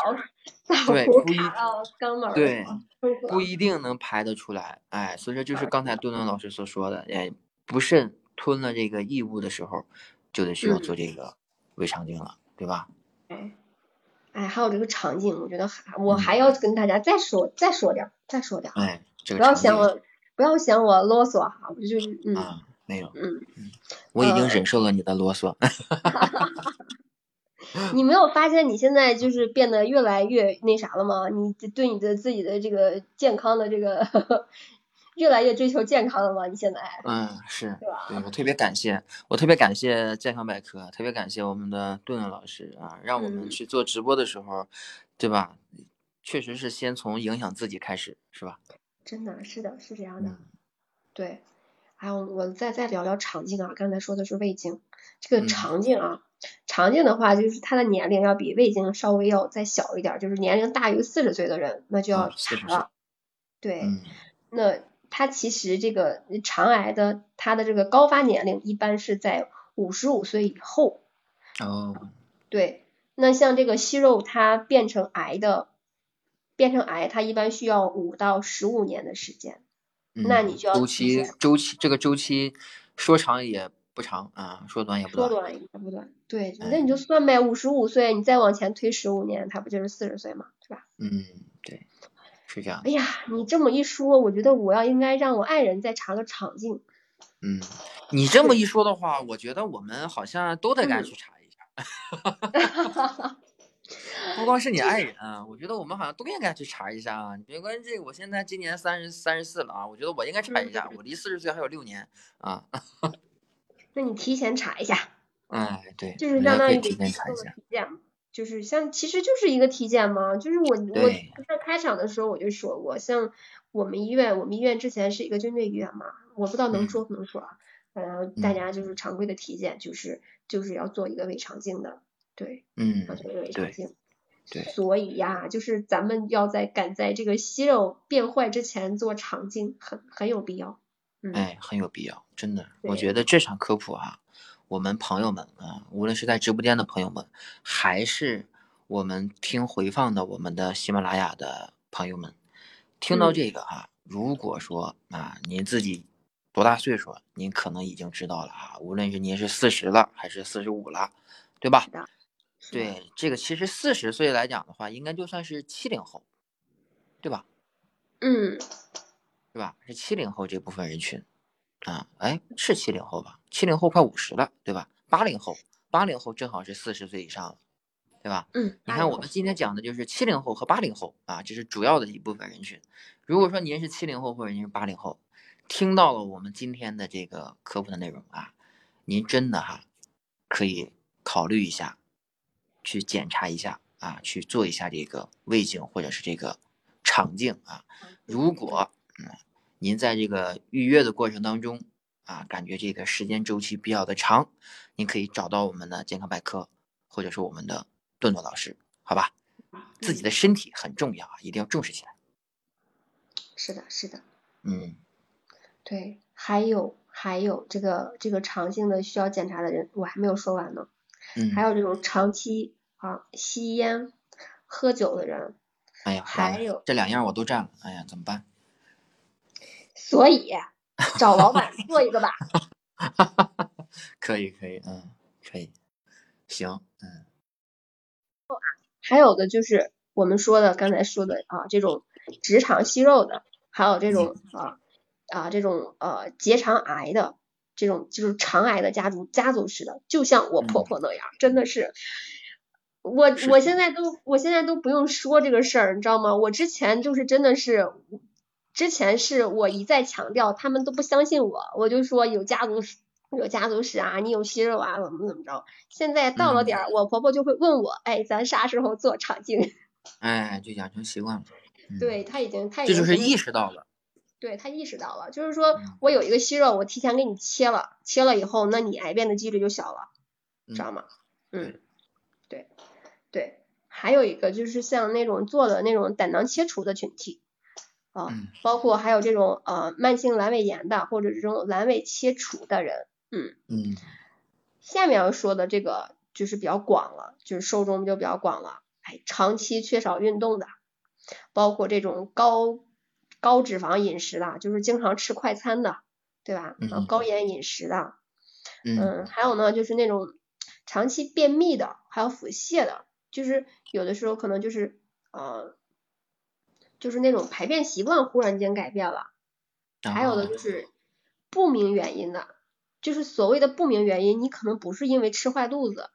[0.63, 2.65] 枣核卡到肛门对，
[3.29, 4.79] 不一定能排得出来。
[4.91, 7.33] 哎，所以说就是刚才墩墩老师所说的，哎，
[7.67, 9.87] 不慎吞了这个异物的时候，
[10.33, 11.35] 就得需要做这个
[11.75, 12.87] 胃肠镜了，对吧？
[13.27, 13.51] 哎。
[14.41, 19.03] 哎，还有这个场景，我觉得还我还要跟大家再说再说点再说点哎，
[19.37, 20.01] 不要嫌我
[20.35, 22.37] 不要嫌我啰嗦哈，我就是嗯，
[22.87, 23.71] 没有，嗯嗯，
[24.15, 25.55] 我已经忍受了你的啰嗦。
[27.93, 31.29] 你没有发现你现在就是变得越来越那啥了吗？
[31.29, 34.47] 你对你的自己的这个健康的这个。
[35.21, 36.47] 越来越追求健康了吗？
[36.47, 36.81] 你现在？
[37.05, 37.77] 嗯，是，
[38.09, 44.67] 对我特别感谢，我特别感谢健康百科，特别感谢我们的顿顿老师啊，让我们去做直播的时候，
[45.19, 45.57] 对吧？
[46.23, 48.59] 确实是先从影响自己开始，是吧？
[49.05, 50.31] 真的是的，是这样的。
[51.13, 51.43] 对，
[51.97, 54.81] 还有我再再聊聊肠镜啊，刚才说的是胃镜，
[55.21, 56.23] 这个肠镜啊，
[56.67, 62.91] 肠镜的话就是它的年龄要比胃镜稍微要再小一点，就是年龄大于四十岁的人那就要查了。
[63.61, 63.85] 对，
[64.49, 64.79] 那。
[65.11, 71.03] 它其实这个肠癌的它的这个高发年龄一般是在五十五岁以后。
[71.59, 71.95] 哦。
[72.49, 75.69] 对，那像这个息肉它变成癌的，
[76.57, 79.61] 变成癌它一般需要五到十五年的时间。
[80.13, 82.55] 那你就要周期周期这个周期
[82.97, 85.29] 说长也不长啊，说短也不短。
[85.29, 86.13] 说短也不短。
[86.27, 90.87] 对，那你就算呗，五十五岁你再往前推十五年，它不就是四十岁嘛，对吧？
[90.99, 91.50] 嗯，对。
[92.53, 92.83] 是这样。
[92.85, 96.83] 哎呀，你这么一说，我觉得我要应该让我爱人再查个场镜。
[97.43, 97.61] 嗯，
[98.11, 101.61] 你这么一说的话，我觉得我们好像都得该去查一下。
[102.11, 103.37] 哈哈哈哈哈。
[104.37, 107.37] 不光是你爱人啊，我觉得我们好像都应该去查一下啊。
[107.37, 112.65] 你别关这个，我现在今年三十三十四了啊，我觉得我应该查一下，我离四十岁还有六年啊。
[113.95, 114.97] 那你提前查一下。
[115.49, 116.15] 哎，对。
[116.17, 117.55] 就是相当于提前查一下。
[118.41, 120.39] 就是像，其实就是一个体检嘛。
[120.39, 121.11] 就是我我
[121.47, 123.35] 在开场的时候我就说过，像
[123.71, 127.59] 我们医院，我们医院之前是一个军队医院嘛，我不知道能说不能说啊。
[127.93, 132.01] 然后大家就是常规的体检，就是就是要做一个胃肠镜的，
[132.35, 133.95] 对，嗯，要做一个胃肠镜。
[134.51, 134.63] 对。
[134.63, 140.81] 所以呀，就是咱们要在赶在这个息肉变坏之前做肠镜，很很有必要。
[141.35, 144.20] 哎，很有必要，真的，我觉得这场科普啊。
[144.71, 147.29] 我们朋友们啊，无论是在直播间的朋友们，
[147.61, 148.49] 还是
[148.87, 152.37] 我们听回放的我们的喜马拉雅的朋友们，
[153.01, 156.07] 听到这个啊，如果说啊，您自己
[156.53, 161.11] 多大岁数，您可能已经知道了啊，无论是您是四十了还是四十五了，
[161.59, 161.85] 对吧？
[162.71, 166.23] 对，这个其实四十岁来讲的话，应该就算是七零后，
[167.21, 167.45] 对吧？
[168.21, 168.57] 嗯，
[169.53, 169.75] 是吧？
[169.81, 171.25] 是七零后这部分人群。
[171.87, 173.39] 啊，哎，是七零后吧？
[173.51, 174.89] 七零后快五十了，对吧？
[175.09, 175.57] 八零后，
[175.91, 177.59] 八零后正好是四十岁以上了，
[178.23, 178.47] 对吧？
[178.53, 182.81] 嗯，你看我们今天讲的就是七零后和八零后啊，这是主要的一部分人群。
[183.27, 185.19] 如果说您是七零后或者您是八零后，
[185.69, 188.53] 听到了我们今天的这个科普的内容啊，
[189.07, 189.85] 您真的哈
[190.49, 191.97] 可以考虑一下，
[192.85, 196.59] 去检查一下啊，去做一下这个胃镜或者是这个
[197.03, 197.85] 肠镜啊。
[198.27, 199.27] 如果嗯。
[199.83, 201.83] 您在这个预约的过程当中
[202.25, 204.51] 啊，感觉这个时间周期比较的长，
[204.95, 206.69] 您可以找到我们的健康百科，
[207.09, 207.87] 或者是我们的
[208.19, 209.33] 顿顿老师，好吧？
[210.03, 212.13] 自己的身体很重要啊，一定要重视起来。
[213.57, 214.21] 是的，是的。
[214.63, 214.97] 嗯，
[215.83, 220.89] 对，还有还有这个这个肠性的需要检查的人，我还没有说完呢。
[221.37, 221.53] 嗯。
[221.55, 224.13] 还有这种长期啊吸烟、
[224.67, 225.57] 喝酒的人。
[226.05, 228.45] 哎呀，还有这两样我都占了，哎呀，怎么办？
[230.11, 230.51] 所以
[231.21, 232.33] 找老板做一个吧。
[234.19, 235.09] 可以可以，嗯，
[235.49, 235.73] 可以，
[236.49, 237.25] 行，嗯。
[239.03, 242.03] 还有的就是我们说的刚才说的啊，这种
[242.43, 244.79] 直肠息肉的，还有这种啊
[245.29, 247.37] 啊这种呃结肠癌的，
[247.77, 251.95] 这种就是肠癌的家族家族式的，就像我婆婆那样，真的是。
[253.03, 256.37] 我我现在都我现在都不用说这个事儿，你知道吗？
[256.37, 257.91] 我之前就是真的是，
[258.81, 262.97] 之前是我一再强调，他们都不相信我，我就说有家族史
[263.31, 265.67] 有家族史啊，你有息肉啊，怎么怎么着。
[265.91, 269.71] 现在到了点儿，我婆婆就会问我，哎，咱啥时候做肠镜？
[270.21, 271.43] 哎，就养成习惯了。
[272.01, 273.87] 对他已经，他这就是意识到了。
[274.39, 280.09] 对他意识到了，就是说我有一个息肉，我提前给你切了，切了以后，那你癌变的几率就小了，
[280.75, 281.05] 知道吗？
[281.53, 281.79] 嗯，
[282.49, 282.67] 对。
[283.31, 287.43] 对，还有一个就是像那种做的那种胆囊切除的群体
[288.13, 288.29] 啊，
[288.63, 293.97] 包括还有这种呃慢性阑尾炎的或者这种阑尾切除的人，嗯嗯，
[294.81, 300.67] 下面要说的这个就是比较广了，就是受众就比较广了，哎，长期缺少运动的，
[301.53, 302.81] 包括这种高
[303.41, 305.99] 高脂肪饮食的，就是经常吃快餐的，
[306.45, 306.77] 对吧？
[306.81, 308.15] 嗯，高盐饮食的，
[308.85, 310.29] 嗯，还有呢就是那种
[310.85, 313.05] 长期便秘的，还有腹泻的。
[313.31, 314.99] 就是有的时候可能就是
[315.31, 315.77] 呃，
[317.01, 319.27] 就是那种排便习惯忽然间改变了，
[320.03, 320.87] 还有的就是
[321.51, 322.47] 不明原因的，
[323.03, 326.11] 就是所谓的不明原因，你可能不是因为吃坏肚子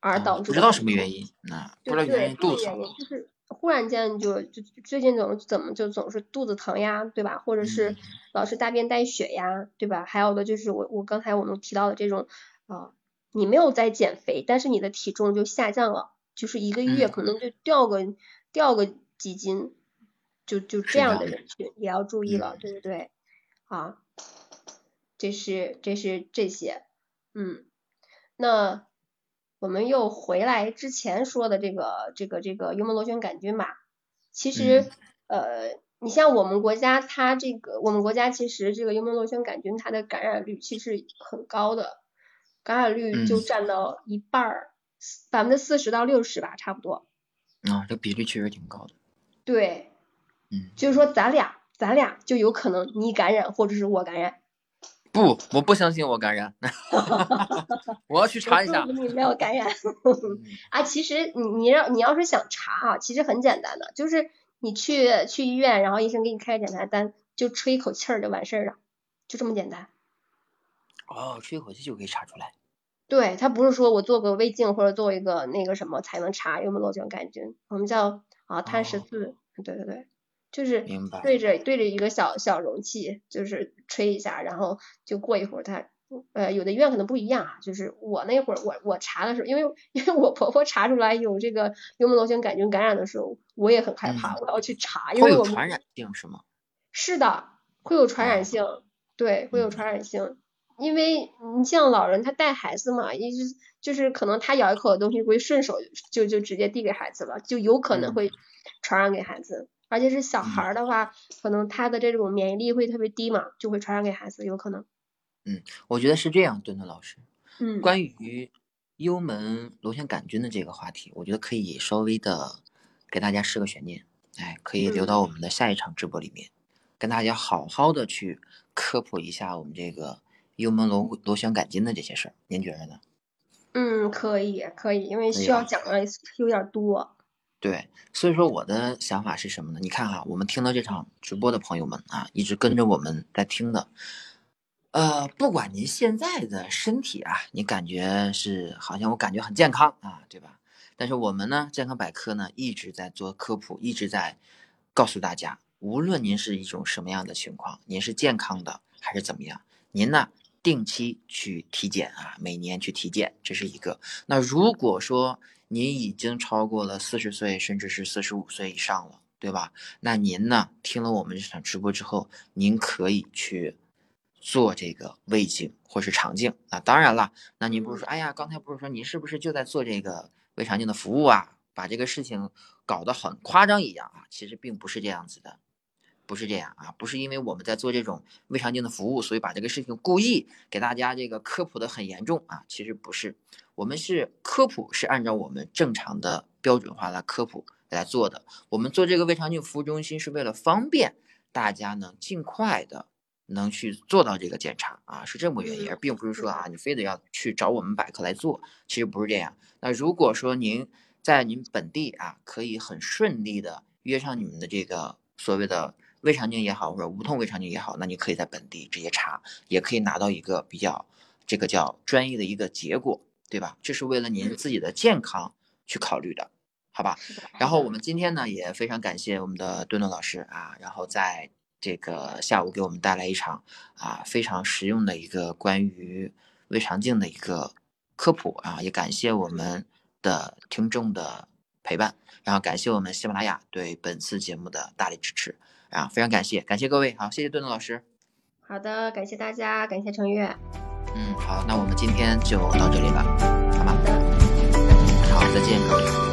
[0.00, 7.42] 而导致，不知道什么原因，那不知道原因肚子疼，就是忽然间就就最近总怎么就总是肚子疼呀，对吧？
[7.44, 7.96] 或者是
[8.32, 10.04] 老是大便带血呀，对吧？
[10.06, 12.28] 还有的就是我我刚才我们提到的这种
[12.68, 12.92] 啊，
[13.32, 16.12] 你没有在减肥，但是你的体重就下降了。
[16.34, 18.12] 就是一个月可能就掉个
[18.52, 19.74] 掉个几斤，
[20.46, 23.10] 就就这样的人群也要注意了，对不对？
[23.66, 23.98] 啊，
[25.18, 26.84] 这是这是这些，
[27.34, 27.64] 嗯，
[28.36, 28.86] 那
[29.58, 33.74] 我们又回来之前说的这个这个这个幽门螺旋杆菌吧。
[34.30, 34.84] 其实
[35.26, 41.98] 呃，你像我们国家，它这个我们国家其实这个幽门螺旋杆菌它的感染率其实很高的，
[42.62, 44.70] 感染率就占到一半儿。
[45.30, 47.06] 百分之四十到六十吧，差不多。
[47.62, 48.94] 啊，这比例确实挺高的。
[49.44, 49.92] 对，
[50.50, 54.36] 嗯，就是说咱俩，咱俩就有可能你感染，或者是我感染。
[55.12, 56.54] 不，我不相信我感染。
[58.08, 58.84] 我要去查一下。
[58.84, 59.66] 你没有感染。
[60.70, 68.74] 啊，其实你你要你要是想查啊，其实很简单的，就是你去去医院，然后医生给你开个检查单，就吹一口气儿就完事儿了，
[69.26, 69.88] 就这么简单。
[71.08, 72.52] 哦，吹一口气就可以查出来。
[73.08, 80.06] 对他不是说我做个胃镜或者做一个那个什么才能查有没有螺旋杆菌，我们叫啊碳十四，对对对，
[80.56, 80.80] 就是
[81.22, 85.90] 对着对着一个小小容器，就是吹一下，然后就过一会儿它
[86.32, 96.40] 呃有的医院可能不一样啊，就是我那会儿我我查的时候，因为 因为我婆婆查出来有这个幽门螺旋杆菌感染的时候，我也很害怕，我要去查，因为有传染性是吗？
[96.90, 97.44] 是的，
[97.82, 98.64] 会有传染性，
[99.18, 100.38] 对，会有传染性。
[100.78, 105.74] 因为你像老人他带孩子嘛，也就是就是可能他咬一口的东西会顺手
[106.10, 108.30] 就就直接递给孩子了，就有可能会
[108.82, 111.10] 传染给孩子，而且是小孩儿的话，
[111.42, 114.84] 可能他的这种免疫力会特别低嘛，就会传染给孩子，有可能。
[115.46, 117.16] 嗯，我觉得是这样，墩墩老师。
[117.60, 117.80] 嗯。
[117.80, 118.50] 关于
[118.96, 122.60] 幽门螺旋杆菌的这个话题，我觉得可以稍微的
[123.10, 124.04] 给大家设个悬念，
[124.36, 126.50] 哎，可以留到我们的下一场直播里面，
[126.98, 128.38] 跟大家好好的去
[128.74, 130.20] 科普一下我们这个。
[130.56, 133.00] 幽门螺螺旋杆菌的这些事儿，您觉得呢？
[133.72, 136.02] 嗯，可以，可以，因为需要讲的
[136.38, 137.15] 有点多。
[137.66, 139.80] 对，所以说我的想法是什么呢？
[139.82, 143.88] 你看哈，我们听到这场直播的朋友们啊，一直跟着我们在听的，
[144.92, 150.60] 呃，不管您现在的身体啊，你感觉是好像我感觉很健康啊，对吧？
[150.96, 154.38] 但是我们呢，健康百科呢一直在做科普，一直在
[154.94, 159.60] 告诉大家，无论您是一种什么样的情况，您是健康的还是怎么样，
[159.90, 160.28] 您呢？
[160.62, 164.00] 定期去体检啊，每年去体检，这是一个。
[164.26, 165.38] 那如果说
[165.68, 169.72] 您已经超过了四十岁，甚至是四十五岁以上了，对吧？
[170.00, 173.76] 那您呢，听了我们这场直播之后，您可以去
[174.34, 176.78] 做这个胃镜或是肠镜啊。
[176.80, 181.56] 当然了，那您不是说，哎呀，刚才不是说您是不是就在做这个胃肠镜的服务啊？
[181.74, 182.48] 把这个事情
[182.86, 184.24] 搞得很夸张一样啊？
[184.30, 185.58] 其实并不是这样子的。
[186.26, 192.64] 不是这样啊，不是因为我们在做这种胃肠镜的服务，所以把这个事情故意给大家这个科普的很严重啊。
[192.66, 193.36] 其实不是，
[193.76, 198.42] 我们是科普是按照我们正常的标准化来科普来做的。
[198.70, 201.14] 我们做这个胃肠镜服务中心是为了方便
[201.52, 203.06] 大家呢尽快的
[203.46, 209.56] 能去做到这个检查啊，是这么原因，而并不是说啊你非得要去找我们百科来做，其实不是这样。
[209.78, 210.88] 那如果说您
[211.22, 215.94] 在您本地啊可以很顺利的约上你们的这个所谓的。
[216.26, 221.06] 胃肠镜也好，或者无痛胃肠镜也好，那你可以在本地直接查，也可以拿到一个比较
[221.46, 223.78] 这个叫专业的一个结果，对吧？
[223.80, 225.54] 这是为了您自己的健康
[225.86, 226.50] 去考虑的，
[226.90, 227.16] 好吧？
[227.60, 231.48] 然后我们今天呢也非常感谢我们的顿顿老师啊，然后在
[231.80, 233.62] 这个下午给我们带来一场
[233.94, 236.34] 啊非常实用的一个关于
[236.66, 237.72] 胃肠镜的一个
[238.16, 239.86] 科普啊，也感谢我们
[240.20, 241.46] 的听众的
[241.84, 245.56] 陪伴，然后感谢我们喜马拉雅对本次节目的大力支持。
[245.96, 248.04] 啊，非常感谢，感谢各位，好，谢谢顿顿老师。
[248.60, 250.46] 好的，感谢大家，感谢程月。
[251.14, 253.24] 嗯，好，那我们今天就到这里吧，
[253.78, 253.96] 好吧？
[255.32, 256.25] 好，再见，各位。